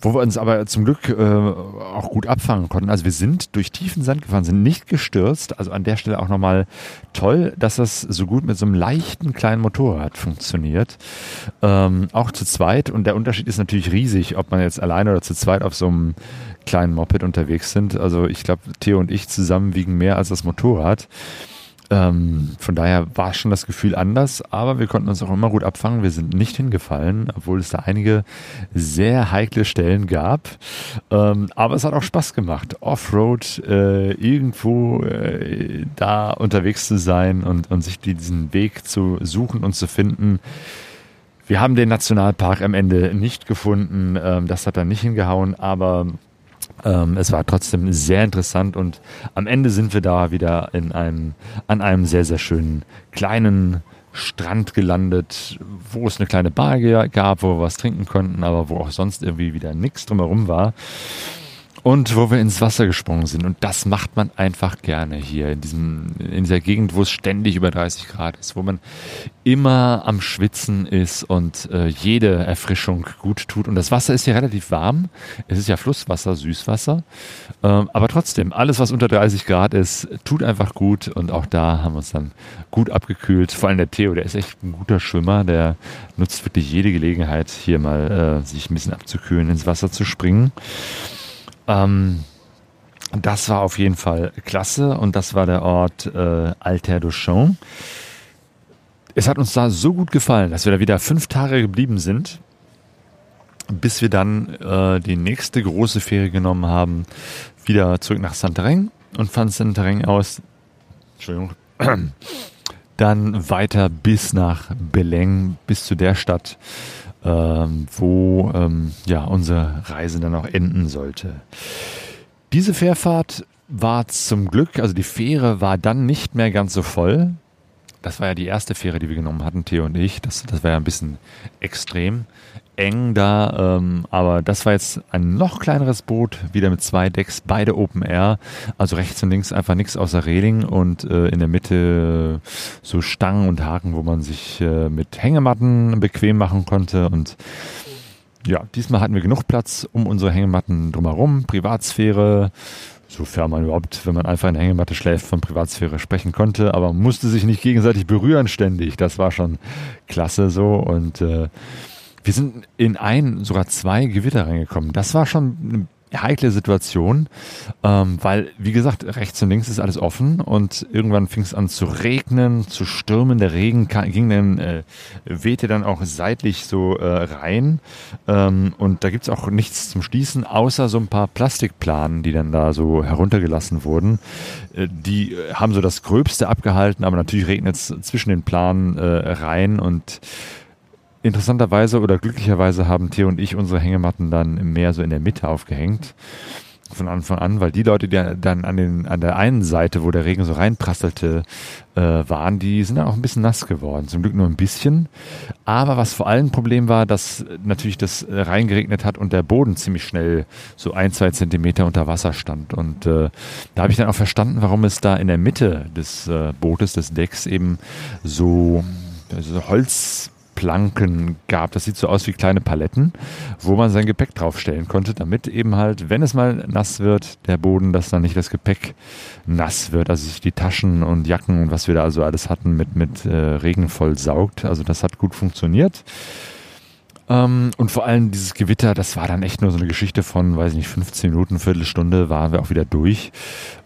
wo 0.00 0.14
wir 0.14 0.20
uns 0.20 0.38
aber 0.38 0.64
zum 0.66 0.84
Glück 0.84 1.08
äh, 1.08 1.22
auch 1.22 2.10
gut 2.10 2.26
abfangen 2.26 2.68
konnten. 2.68 2.90
Also 2.90 3.04
wir 3.04 3.12
sind 3.12 3.56
durch 3.56 3.72
tiefen 3.72 4.02
Sand 4.02 4.22
gefahren, 4.22 4.44
sind 4.44 4.62
nicht 4.62 4.86
gestürzt. 4.86 5.58
Also 5.58 5.72
an 5.72 5.84
der 5.84 5.96
Stelle 5.96 6.20
auch 6.20 6.28
nochmal 6.28 6.66
toll, 7.12 7.54
dass 7.58 7.76
das 7.76 8.02
so 8.02 8.26
gut 8.26 8.44
mit 8.44 8.56
so 8.56 8.66
einem 8.66 8.74
leichten 8.74 9.32
kleinen 9.32 9.60
Motorrad 9.60 10.16
funktioniert. 10.16 10.98
Ähm, 11.62 12.08
auch 12.12 12.30
zu 12.30 12.44
zweit. 12.44 12.90
Und 12.90 13.04
der 13.04 13.16
Unterschied 13.16 13.48
ist 13.48 13.58
natürlich 13.58 13.90
riesig, 13.90 14.36
ob 14.36 14.50
man 14.50 14.60
jetzt 14.60 14.80
alleine 14.80 15.10
oder 15.10 15.22
zu 15.22 15.34
zweit 15.34 15.62
auf 15.62 15.74
so 15.74 15.88
einem 15.88 16.14
kleinen 16.64 16.94
Moped 16.94 17.24
unterwegs 17.24 17.72
sind. 17.72 17.98
Also 17.98 18.26
ich 18.26 18.44
glaube, 18.44 18.62
Theo 18.78 18.98
und 18.98 19.10
ich 19.10 19.28
zusammen 19.28 19.74
wiegen 19.74 19.96
mehr 19.96 20.16
als 20.16 20.28
das 20.28 20.44
Motorrad. 20.44 21.08
Ähm, 21.90 22.50
von 22.58 22.74
daher 22.74 23.06
war 23.16 23.32
schon 23.32 23.50
das 23.50 23.64
Gefühl 23.66 23.94
anders, 23.94 24.42
aber 24.52 24.78
wir 24.78 24.86
konnten 24.86 25.08
uns 25.08 25.22
auch 25.22 25.30
immer 25.30 25.48
gut 25.48 25.64
abfangen. 25.64 26.02
Wir 26.02 26.10
sind 26.10 26.34
nicht 26.34 26.56
hingefallen, 26.56 27.32
obwohl 27.34 27.60
es 27.60 27.70
da 27.70 27.78
einige 27.78 28.24
sehr 28.74 29.32
heikle 29.32 29.64
Stellen 29.64 30.06
gab. 30.06 30.48
Ähm, 31.10 31.48
aber 31.56 31.74
es 31.74 31.84
hat 31.84 31.94
auch 31.94 32.02
Spaß 32.02 32.34
gemacht, 32.34 32.76
Offroad 32.80 33.62
äh, 33.66 34.12
irgendwo 34.12 35.02
äh, 35.02 35.86
da 35.96 36.30
unterwegs 36.30 36.88
zu 36.88 36.98
sein 36.98 37.42
und, 37.42 37.70
und 37.70 37.82
sich 37.82 37.98
diesen 37.98 38.52
Weg 38.52 38.86
zu 38.86 39.18
suchen 39.22 39.64
und 39.64 39.74
zu 39.74 39.86
finden. 39.86 40.40
Wir 41.46 41.60
haben 41.60 41.74
den 41.74 41.88
Nationalpark 41.88 42.60
am 42.60 42.74
Ende 42.74 43.14
nicht 43.14 43.46
gefunden. 43.46 44.18
Ähm, 44.22 44.46
das 44.46 44.66
hat 44.66 44.76
dann 44.76 44.88
nicht 44.88 45.00
hingehauen, 45.00 45.54
aber 45.58 46.06
ähm, 46.84 47.16
es 47.16 47.32
war 47.32 47.44
trotzdem 47.44 47.92
sehr 47.92 48.24
interessant 48.24 48.76
und 48.76 49.00
am 49.34 49.46
Ende 49.46 49.70
sind 49.70 49.94
wir 49.94 50.00
da 50.00 50.30
wieder 50.30 50.70
in 50.72 50.92
einem, 50.92 51.34
an 51.66 51.80
einem 51.80 52.06
sehr, 52.06 52.24
sehr 52.24 52.38
schönen 52.38 52.82
kleinen 53.12 53.82
Strand 54.12 54.74
gelandet, 54.74 55.58
wo 55.92 56.06
es 56.06 56.18
eine 56.18 56.26
kleine 56.26 56.50
Bar 56.50 56.78
gab, 57.08 57.42
wo 57.42 57.58
wir 57.58 57.60
was 57.62 57.76
trinken 57.76 58.06
konnten, 58.06 58.42
aber 58.42 58.68
wo 58.68 58.78
auch 58.78 58.90
sonst 58.90 59.22
irgendwie 59.22 59.54
wieder 59.54 59.74
nichts 59.74 60.06
drumherum 60.06 60.48
war 60.48 60.72
und 61.82 62.16
wo 62.16 62.30
wir 62.30 62.40
ins 62.40 62.60
Wasser 62.60 62.86
gesprungen 62.86 63.26
sind. 63.26 63.44
Und 63.44 63.56
das 63.60 63.86
macht 63.86 64.16
man 64.16 64.30
einfach 64.36 64.82
gerne 64.82 65.16
hier 65.16 65.50
in, 65.52 65.60
diesem, 65.60 66.14
in 66.18 66.44
dieser 66.44 66.60
Gegend, 66.60 66.94
wo 66.94 67.02
es 67.02 67.10
ständig 67.10 67.56
über 67.56 67.70
30 67.70 68.08
Grad 68.08 68.36
ist, 68.36 68.56
wo 68.56 68.62
man 68.62 68.80
immer 69.44 70.02
am 70.04 70.20
Schwitzen 70.20 70.86
ist 70.86 71.24
und 71.24 71.70
äh, 71.72 71.86
jede 71.86 72.34
Erfrischung 72.34 73.06
gut 73.20 73.48
tut. 73.48 73.68
Und 73.68 73.74
das 73.74 73.90
Wasser 73.90 74.14
ist 74.14 74.24
hier 74.24 74.34
relativ 74.34 74.70
warm. 74.70 75.08
Es 75.46 75.58
ist 75.58 75.68
ja 75.68 75.76
Flusswasser, 75.76 76.36
Süßwasser. 76.36 77.02
Ähm, 77.62 77.90
aber 77.92 78.08
trotzdem, 78.08 78.52
alles, 78.52 78.78
was 78.78 78.92
unter 78.92 79.08
30 79.08 79.46
Grad 79.46 79.74
ist, 79.74 80.08
tut 80.24 80.42
einfach 80.42 80.74
gut. 80.74 81.08
Und 81.08 81.30
auch 81.30 81.46
da 81.46 81.82
haben 81.82 81.94
wir 81.94 81.98
uns 81.98 82.12
dann 82.12 82.32
gut 82.70 82.90
abgekühlt. 82.90 83.52
Vor 83.52 83.68
allem 83.68 83.78
der 83.78 83.90
Theo, 83.90 84.14
der 84.14 84.24
ist 84.24 84.34
echt 84.34 84.62
ein 84.62 84.72
guter 84.72 85.00
Schwimmer. 85.00 85.44
Der 85.44 85.76
nutzt 86.16 86.44
wirklich 86.44 86.70
jede 86.70 86.92
Gelegenheit, 86.92 87.50
hier 87.50 87.78
mal 87.78 88.40
äh, 88.42 88.46
sich 88.46 88.70
ein 88.70 88.74
bisschen 88.74 88.92
abzukühlen, 88.92 89.48
ins 89.48 89.66
Wasser 89.66 89.90
zu 89.90 90.04
springen. 90.04 90.52
Ähm, 91.68 92.24
das 93.12 93.48
war 93.48 93.60
auf 93.60 93.78
jeden 93.78 93.94
Fall 93.94 94.32
klasse 94.44 94.98
und 94.98 95.16
das 95.16 95.34
war 95.34 95.46
der 95.46 95.62
Ort 95.62 96.06
äh, 96.06 96.52
Alter 96.58 97.00
Duchamp. 97.00 97.56
Es 99.14 99.28
hat 99.28 99.38
uns 99.38 99.52
da 99.52 99.70
so 99.70 99.94
gut 99.94 100.10
gefallen, 100.10 100.50
dass 100.50 100.64
wir 100.64 100.72
da 100.72 100.80
wieder 100.80 100.98
fünf 100.98 101.26
Tage 101.26 101.60
geblieben 101.60 101.98
sind, 101.98 102.40
bis 103.72 104.02
wir 104.02 104.08
dann 104.08 104.54
äh, 104.54 105.00
die 105.00 105.16
nächste 105.16 105.62
große 105.62 106.00
Ferie 106.00 106.30
genommen 106.30 106.66
haben, 106.66 107.04
wieder 107.64 108.00
zurück 108.00 108.20
nach 108.20 108.34
Santarém 108.34 108.90
und 109.16 109.30
Pflanzenterrain 109.30 110.04
aus. 110.04 110.42
Entschuldigung. 111.16 111.50
Dann 112.96 113.48
weiter 113.48 113.88
bis 113.88 114.32
nach 114.32 114.72
Beleng, 114.74 115.56
bis 115.68 115.84
zu 115.84 115.94
der 115.94 116.16
Stadt, 116.16 116.58
ähm, 117.24 117.86
wo 117.96 118.50
ähm, 118.54 118.92
ja, 119.06 119.24
unsere 119.24 119.82
Reise 119.86 120.20
dann 120.20 120.34
auch 120.34 120.46
enden 120.46 120.88
sollte. 120.88 121.34
Diese 122.52 122.74
Fährfahrt 122.74 123.46
war 123.68 124.08
zum 124.08 124.48
Glück, 124.48 124.78
also 124.78 124.94
die 124.94 125.02
Fähre 125.02 125.60
war 125.60 125.76
dann 125.76 126.06
nicht 126.06 126.34
mehr 126.34 126.50
ganz 126.50 126.72
so 126.72 126.82
voll. 126.82 127.34
Das 128.00 128.20
war 128.20 128.28
ja 128.28 128.34
die 128.34 128.46
erste 128.46 128.74
Fähre, 128.74 128.98
die 128.98 129.08
wir 129.08 129.16
genommen 129.16 129.44
hatten, 129.44 129.64
Theo 129.64 129.84
und 129.84 129.96
ich. 129.96 130.22
Das, 130.22 130.44
das 130.44 130.62
war 130.62 130.70
ja 130.70 130.76
ein 130.76 130.84
bisschen 130.84 131.18
extrem 131.60 132.24
eng 132.78 133.12
da, 133.14 133.76
ähm, 133.78 134.06
aber 134.10 134.40
das 134.40 134.64
war 134.64 134.72
jetzt 134.72 135.00
ein 135.10 135.34
noch 135.34 135.58
kleineres 135.58 136.02
Boot, 136.02 136.38
wieder 136.52 136.70
mit 136.70 136.80
zwei 136.80 137.10
Decks, 137.10 137.40
beide 137.40 137.76
Open 137.76 138.02
Air, 138.02 138.38
also 138.78 138.96
rechts 138.96 139.22
und 139.22 139.30
links 139.30 139.52
einfach 139.52 139.74
nichts 139.74 139.96
außer 139.96 140.26
Reling 140.26 140.64
und 140.64 141.04
äh, 141.04 141.28
in 141.28 141.40
der 141.40 141.48
Mitte 141.48 142.40
so 142.82 143.00
Stangen 143.02 143.48
und 143.48 143.64
Haken, 143.64 143.94
wo 143.94 144.02
man 144.02 144.22
sich 144.22 144.60
äh, 144.60 144.88
mit 144.88 145.20
Hängematten 145.20 145.98
bequem 145.98 146.38
machen 146.38 146.64
konnte 146.64 147.08
und 147.08 147.36
ja, 148.46 148.62
diesmal 148.74 149.00
hatten 149.00 149.14
wir 149.14 149.20
genug 149.20 149.48
Platz 149.48 149.86
um 149.92 150.06
unsere 150.06 150.30
Hängematten 150.30 150.92
drumherum, 150.92 151.44
Privatsphäre, 151.44 152.52
sofern 153.08 153.50
man 153.50 153.64
überhaupt, 153.64 154.06
wenn 154.06 154.14
man 154.14 154.24
einfach 154.24 154.48
in 154.48 154.54
der 154.54 154.62
Hängematte 154.62 154.94
schläft, 154.94 155.26
von 155.26 155.40
Privatsphäre 155.40 155.98
sprechen 155.98 156.30
konnte, 156.30 156.74
aber 156.74 156.92
musste 156.92 157.28
sich 157.28 157.44
nicht 157.44 157.60
gegenseitig 157.60 158.06
berühren 158.06 158.46
ständig. 158.46 158.96
Das 158.96 159.18
war 159.18 159.32
schon 159.32 159.58
klasse 160.06 160.48
so 160.50 160.74
und 160.76 161.20
äh, 161.20 161.48
wir 162.28 162.34
sind 162.34 162.68
in 162.76 162.98
ein, 162.98 163.42
sogar 163.42 163.68
zwei 163.68 164.04
Gewitter 164.04 164.46
reingekommen. 164.46 164.92
Das 164.92 165.14
war 165.14 165.24
schon 165.24 165.88
eine 166.12 166.22
heikle 166.22 166.50
Situation, 166.50 167.26
ähm, 167.82 168.18
weil, 168.20 168.50
wie 168.58 168.72
gesagt, 168.72 169.16
rechts 169.16 169.42
und 169.42 169.48
links 169.48 169.70
ist 169.70 169.80
alles 169.80 169.96
offen 169.96 170.42
und 170.42 170.86
irgendwann 170.92 171.26
fing 171.26 171.42
es 171.42 171.54
an 171.54 171.70
zu 171.70 171.86
regnen, 171.86 172.68
zu 172.68 172.84
stürmen. 172.84 173.38
Der 173.38 173.54
Regen 173.54 173.88
ging 173.88 174.28
dann, 174.28 174.58
äh, 174.58 174.82
wehte 175.24 175.68
dann 175.68 175.84
auch 175.84 176.02
seitlich 176.04 176.66
so 176.66 176.98
äh, 176.98 177.06
rein. 177.06 177.80
Ähm, 178.26 178.74
und 178.76 179.04
da 179.04 179.08
gibt's 179.08 179.30
auch 179.30 179.48
nichts 179.48 179.88
zum 179.88 180.02
Schließen, 180.02 180.44
außer 180.44 180.90
so 180.90 180.98
ein 180.98 181.08
paar 181.08 181.28
Plastikplanen, 181.28 182.22
die 182.22 182.32
dann 182.32 182.52
da 182.52 182.74
so 182.74 183.02
heruntergelassen 183.02 183.84
wurden. 183.84 184.18
Äh, 184.74 184.86
die 184.90 185.34
haben 185.54 185.72
so 185.72 185.80
das 185.80 186.02
Gröbste 186.02 186.48
abgehalten, 186.48 187.06
aber 187.06 187.16
natürlich 187.16 187.46
regnet 187.46 187.76
es 187.76 187.86
zwischen 188.02 188.28
den 188.28 188.42
Planen 188.42 188.98
äh, 188.98 189.32
rein 189.32 189.80
und 189.80 190.20
interessanterweise 191.22 192.00
oder 192.00 192.18
glücklicherweise 192.18 192.86
haben 192.86 193.10
Theo 193.10 193.28
und 193.28 193.40
ich 193.40 193.56
unsere 193.56 193.80
Hängematten 193.80 194.30
dann 194.30 194.56
im 194.56 194.72
Meer 194.72 194.92
so 194.92 195.02
in 195.02 195.10
der 195.10 195.20
Mitte 195.20 195.48
aufgehängt. 195.48 196.14
Von 196.90 197.06
Anfang 197.06 197.38
an, 197.38 197.60
weil 197.60 197.70
die 197.70 197.82
Leute, 197.82 198.08
die 198.08 198.16
dann 198.16 198.64
an, 198.64 198.78
den, 198.78 199.06
an 199.06 199.20
der 199.20 199.36
einen 199.36 199.62
Seite, 199.62 200.02
wo 200.02 200.10
der 200.10 200.24
Regen 200.24 200.46
so 200.46 200.54
reinprasselte, 200.54 201.42
äh, 201.94 202.00
waren, 202.00 202.58
die 202.58 202.82
sind 202.82 202.96
dann 202.96 203.06
auch 203.06 203.12
ein 203.12 203.20
bisschen 203.20 203.42
nass 203.42 203.66
geworden. 203.66 204.08
Zum 204.08 204.22
Glück 204.22 204.34
nur 204.34 204.46
ein 204.46 204.56
bisschen. 204.56 205.06
Aber 205.66 205.98
was 205.98 206.14
vor 206.14 206.26
allem 206.26 206.46
ein 206.46 206.50
Problem 206.50 206.88
war, 206.88 207.04
dass 207.04 207.44
natürlich 207.62 207.98
das 207.98 208.26
reingeregnet 208.30 209.04
hat 209.04 209.18
und 209.18 209.34
der 209.34 209.42
Boden 209.42 209.76
ziemlich 209.76 210.04
schnell 210.04 210.46
so 210.76 210.94
ein, 210.94 211.12
zwei 211.12 211.30
Zentimeter 211.30 211.84
unter 211.84 212.06
Wasser 212.06 212.32
stand. 212.32 212.72
Und 212.72 213.04
äh, 213.04 213.28
da 213.74 213.82
habe 213.82 213.90
ich 213.90 213.98
dann 213.98 214.08
auch 214.08 214.14
verstanden, 214.14 214.62
warum 214.62 214.84
es 214.84 215.02
da 215.02 215.14
in 215.14 215.26
der 215.26 215.38
Mitte 215.38 215.90
des 215.94 216.26
äh, 216.26 216.54
Bootes, 216.58 216.94
des 216.94 217.12
Decks 217.12 217.44
eben 217.44 217.78
so 218.24 218.82
also 219.34 219.68
Holz 219.68 220.30
Planken 220.58 221.36
gab. 221.46 221.70
Das 221.70 221.84
sieht 221.84 221.96
so 221.96 222.08
aus 222.08 222.26
wie 222.26 222.32
kleine 222.32 222.60
Paletten, 222.60 223.12
wo 223.60 223.76
man 223.76 223.90
sein 223.90 224.06
Gepäck 224.06 224.34
draufstellen 224.34 224.88
konnte, 224.88 225.14
damit 225.14 225.46
eben 225.46 225.76
halt, 225.76 226.10
wenn 226.10 226.20
es 226.20 226.34
mal 226.34 226.64
nass 226.66 226.98
wird, 226.98 227.38
der 227.46 227.58
Boden, 227.58 227.92
dass 227.92 228.10
dann 228.10 228.22
nicht 228.22 228.36
das 228.36 228.50
Gepäck 228.50 228.96
nass 229.46 229.92
wird, 229.92 230.10
also 230.10 230.26
sich 230.26 230.40
die 230.40 230.50
Taschen 230.50 231.04
und 231.04 231.28
Jacken 231.28 231.62
und 231.62 231.70
was 231.70 231.86
wir 231.86 231.94
da 231.94 232.02
also 232.02 232.24
alles 232.24 232.50
hatten 232.50 232.72
mit, 232.72 232.96
mit 232.96 233.24
äh, 233.24 233.36
Regen 233.36 233.88
voll 233.88 234.18
saugt. 234.18 234.64
Also 234.64 234.82
das 234.82 235.04
hat 235.04 235.18
gut 235.18 235.36
funktioniert. 235.36 236.02
Ähm, 237.28 237.70
und 237.76 237.92
vor 237.92 238.04
allem 238.04 238.32
dieses 238.32 238.54
Gewitter, 238.54 238.94
das 238.94 239.16
war 239.16 239.28
dann 239.28 239.44
echt 239.44 239.62
nur 239.62 239.70
so 239.70 239.76
eine 239.76 239.86
Geschichte 239.86 240.24
von, 240.24 240.56
weiß 240.56 240.72
ich 240.72 240.78
nicht, 240.78 240.88
15 240.88 241.30
Minuten, 241.30 241.60
Viertelstunde, 241.60 242.30
waren 242.30 242.50
wir 242.50 242.58
auch 242.58 242.70
wieder 242.70 242.84
durch. 242.84 243.30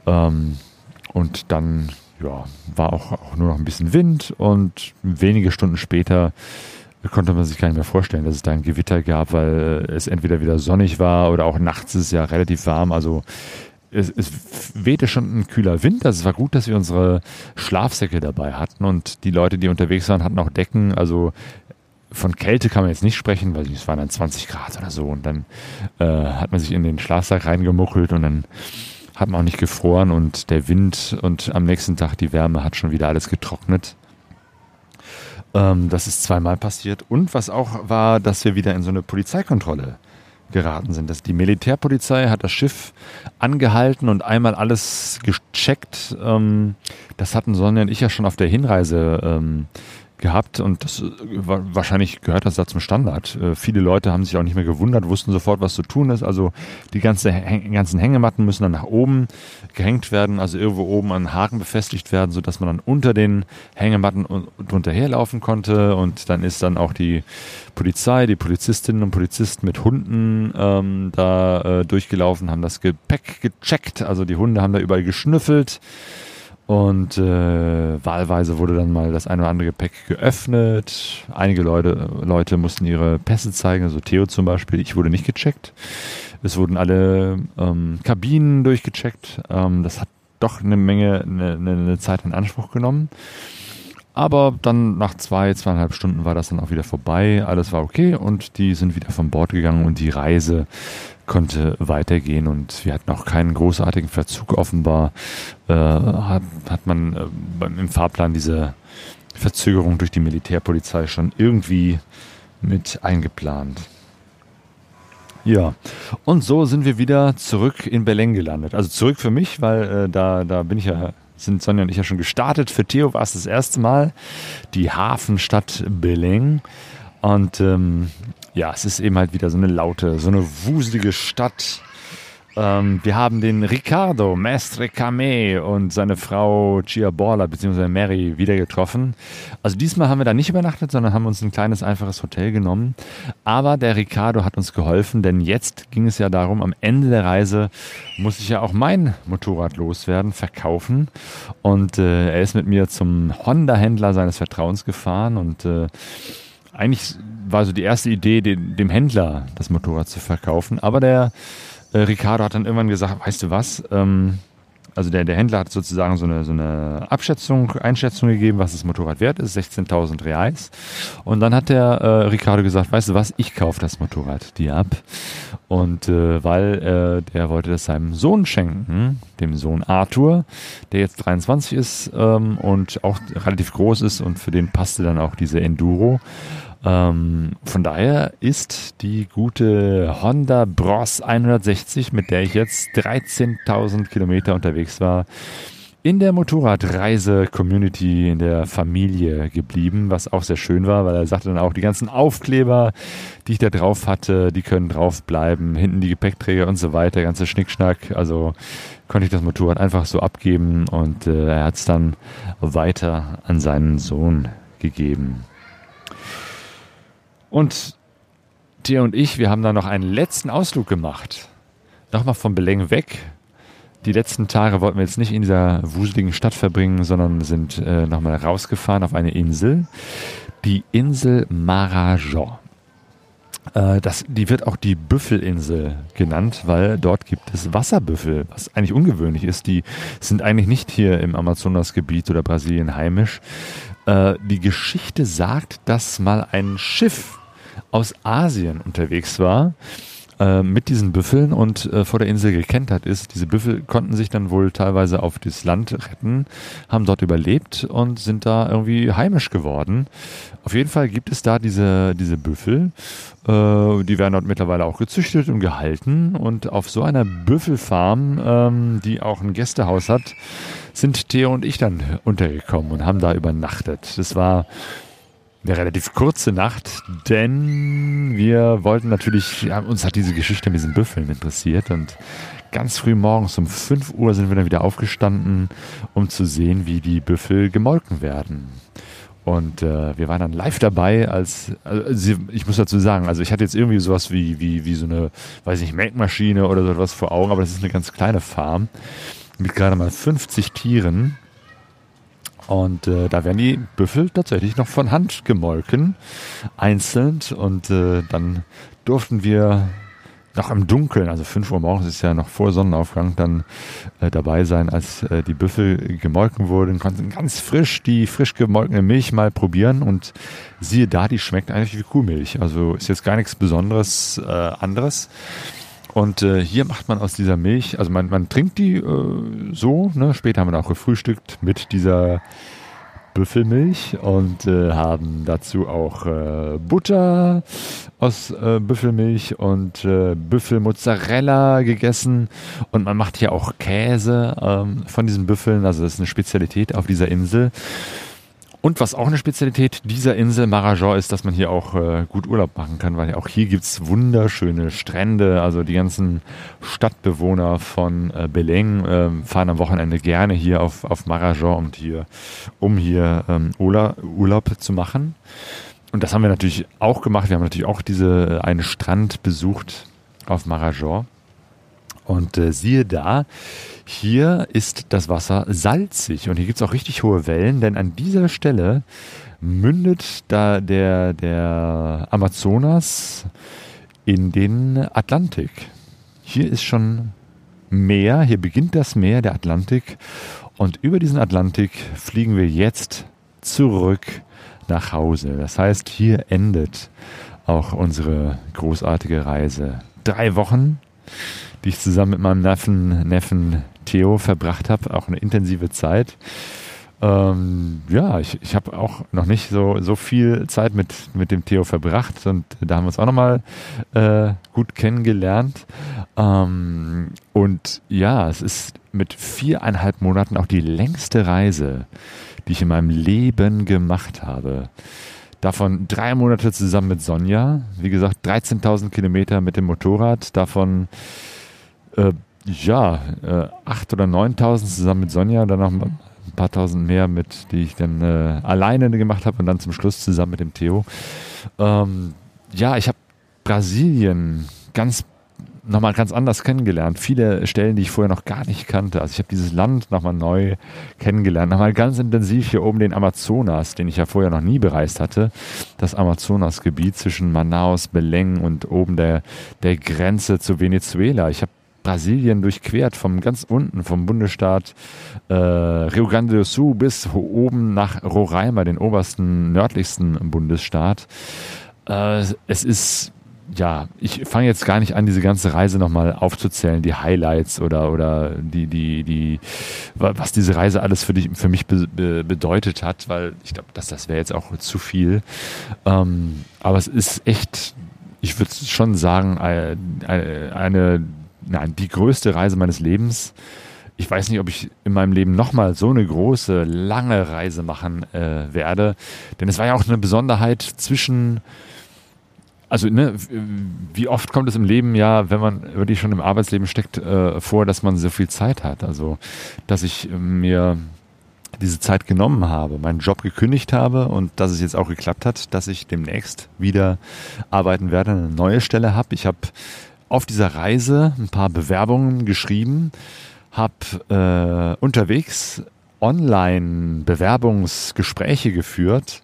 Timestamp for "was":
37.34-37.50, 55.60-55.74, 163.50-163.82, 168.58-168.72, 173.14-173.32, 200.10-200.32, 238.48-238.74, 348.98-349.14, 480.14-480.52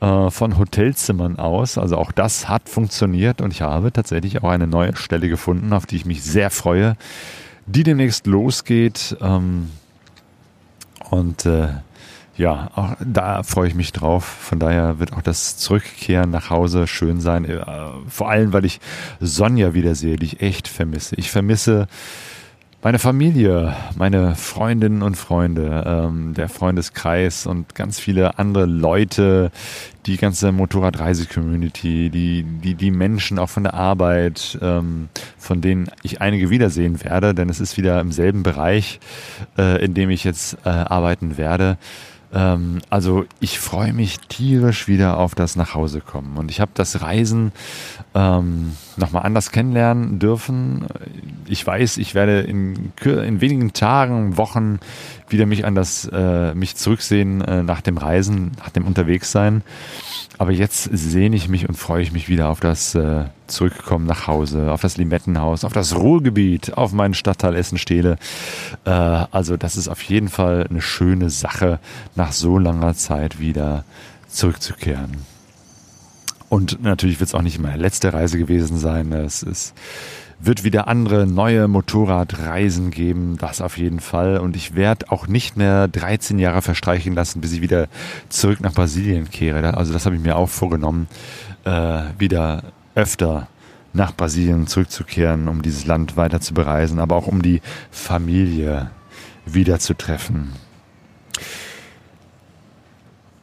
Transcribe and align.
äh, 0.00 0.28
von 0.30 0.58
Hotelzimmern 0.58 1.38
aus. 1.38 1.78
Also 1.78 1.96
auch 1.96 2.10
das 2.10 2.48
hat 2.48 2.68
funktioniert 2.68 3.40
und 3.40 3.52
ich 3.52 3.62
habe 3.62 3.92
tatsächlich 3.92 4.42
auch 4.42 4.48
eine 4.48 4.66
neue 4.66 4.96
Stelle 4.96 5.28
gefunden, 5.28 5.72
auf 5.72 5.86
die 5.86 5.94
ich 5.94 6.04
mich 6.04 6.24
sehr 6.24 6.50
freue, 6.50 6.96
die 7.66 7.84
demnächst 7.84 8.26
losgeht. 8.26 9.16
Ähm, 9.20 9.70
und 11.10 11.46
äh, 11.46 11.68
ja, 12.38 12.70
auch 12.74 12.96
da 13.04 13.42
freue 13.42 13.68
ich 13.68 13.74
mich 13.74 13.92
drauf. 13.92 14.24
Von 14.24 14.60
daher 14.60 14.98
wird 15.00 15.12
auch 15.12 15.22
das 15.22 15.56
Zurückkehren 15.56 16.30
nach 16.30 16.50
Hause 16.50 16.86
schön 16.86 17.20
sein. 17.20 17.44
Äh, 17.44 17.60
vor 18.08 18.30
allem, 18.30 18.52
weil 18.52 18.64
ich 18.64 18.80
Sonja 19.20 19.74
wiedersehe, 19.74 20.16
die 20.16 20.26
ich 20.26 20.40
echt 20.40 20.68
vermisse. 20.68 21.16
Ich 21.16 21.30
vermisse 21.30 21.88
meine 22.80 23.00
Familie, 23.00 23.74
meine 23.96 24.36
Freundinnen 24.36 25.02
und 25.02 25.16
Freunde, 25.16 25.82
ähm, 25.84 26.34
der 26.34 26.48
Freundeskreis 26.48 27.44
und 27.44 27.74
ganz 27.74 27.98
viele 27.98 28.38
andere 28.38 28.66
Leute, 28.66 29.50
die 30.06 30.16
ganze 30.16 30.52
Motorradreise-Community, 30.52 32.08
die, 32.08 32.44
die, 32.44 32.76
die 32.76 32.90
Menschen 32.92 33.40
auch 33.40 33.48
von 33.48 33.64
der 33.64 33.74
Arbeit, 33.74 34.56
ähm, 34.62 35.08
von 35.38 35.60
denen 35.60 35.90
ich 36.04 36.20
einige 36.20 36.50
wiedersehen 36.50 37.02
werde, 37.02 37.34
denn 37.34 37.48
es 37.48 37.58
ist 37.58 37.76
wieder 37.76 38.00
im 38.00 38.12
selben 38.12 38.44
Bereich, 38.44 39.00
äh, 39.58 39.84
in 39.84 39.94
dem 39.94 40.08
ich 40.10 40.22
jetzt 40.22 40.56
äh, 40.64 40.68
arbeiten 40.68 41.36
werde. 41.36 41.78
Ähm, 42.32 42.80
also 42.90 43.24
ich 43.40 43.58
freue 43.58 43.92
mich 43.92 44.18
tierisch 44.20 44.88
wieder 44.88 45.18
auf 45.18 45.34
das 45.34 45.56
Nachhausekommen. 45.56 46.36
Und 46.36 46.50
ich 46.50 46.60
habe 46.60 46.70
das 46.74 47.00
Reisen 47.02 47.52
ähm, 48.14 48.72
nochmal 48.96 49.22
anders 49.22 49.50
kennenlernen 49.50 50.18
dürfen. 50.18 50.86
Ich 51.46 51.66
weiß, 51.66 51.96
ich 51.98 52.14
werde 52.14 52.40
in, 52.40 52.92
in 53.04 53.40
wenigen 53.40 53.72
Tagen, 53.72 54.36
Wochen 54.36 54.80
wieder 55.30 55.46
mich 55.46 55.64
an 55.64 55.74
das, 55.74 56.08
äh, 56.12 56.54
mich 56.54 56.76
zurücksehen 56.76 57.40
äh, 57.40 57.62
nach 57.62 57.80
dem 57.80 57.96
Reisen, 57.96 58.52
nach 58.58 58.70
dem 58.70 58.86
Unterwegssein. 58.86 59.62
Aber 60.38 60.52
jetzt 60.52 60.84
sehne 60.92 61.34
ich 61.36 61.48
mich 61.48 61.68
und 61.68 61.74
freue 61.74 62.02
ich 62.02 62.12
mich 62.12 62.28
wieder 62.28 62.48
auf 62.48 62.60
das 62.60 62.94
äh, 62.94 63.24
Zurückkommen 63.48 64.06
nach 64.06 64.26
Hause, 64.26 64.70
auf 64.70 64.82
das 64.82 64.98
Limettenhaus, 64.98 65.64
auf 65.64 65.72
das 65.72 65.96
Ruhrgebiet, 65.96 66.76
auf 66.76 66.92
meinen 66.92 67.14
Stadtteil 67.14 67.56
Essenstede. 67.56 68.18
Äh, 68.84 68.90
also 68.90 69.56
das 69.56 69.76
ist 69.76 69.88
auf 69.88 70.02
jeden 70.02 70.28
Fall 70.28 70.66
eine 70.68 70.82
schöne 70.82 71.30
Sache, 71.30 71.80
nach 72.14 72.32
so 72.32 72.58
langer 72.58 72.94
Zeit 72.94 73.40
wieder 73.40 73.84
zurückzukehren. 74.28 75.16
Und 76.48 76.82
natürlich 76.82 77.20
wird 77.20 77.28
es 77.28 77.34
auch 77.34 77.42
nicht 77.42 77.58
meine 77.58 77.76
letzte 77.76 78.12
Reise 78.12 78.38
gewesen 78.38 78.78
sein. 78.78 79.12
Es 79.12 79.42
ist 79.42 79.74
wird 80.40 80.64
wieder 80.64 80.86
andere 80.86 81.26
neue 81.26 81.66
Motorradreisen 81.66 82.90
geben, 82.90 83.36
das 83.38 83.60
auf 83.60 83.76
jeden 83.76 84.00
Fall. 84.00 84.38
Und 84.38 84.56
ich 84.56 84.74
werde 84.74 85.10
auch 85.10 85.26
nicht 85.26 85.56
mehr 85.56 85.88
13 85.88 86.38
Jahre 86.38 86.62
verstreichen 86.62 87.14
lassen, 87.14 87.40
bis 87.40 87.52
ich 87.52 87.60
wieder 87.60 87.88
zurück 88.28 88.60
nach 88.60 88.72
Brasilien 88.72 89.30
kehre. 89.30 89.76
Also 89.76 89.92
das 89.92 90.06
habe 90.06 90.16
ich 90.16 90.22
mir 90.22 90.36
auch 90.36 90.48
vorgenommen, 90.48 91.08
äh, 91.64 92.02
wieder 92.18 92.62
öfter 92.94 93.48
nach 93.92 94.14
Brasilien 94.14 94.66
zurückzukehren, 94.66 95.48
um 95.48 95.62
dieses 95.62 95.86
Land 95.86 96.16
weiter 96.16 96.40
zu 96.40 96.54
bereisen, 96.54 97.00
aber 97.00 97.16
auch 97.16 97.26
um 97.26 97.42
die 97.42 97.60
Familie 97.90 98.90
wieder 99.44 99.78
zu 99.78 99.94
treffen. 99.94 100.52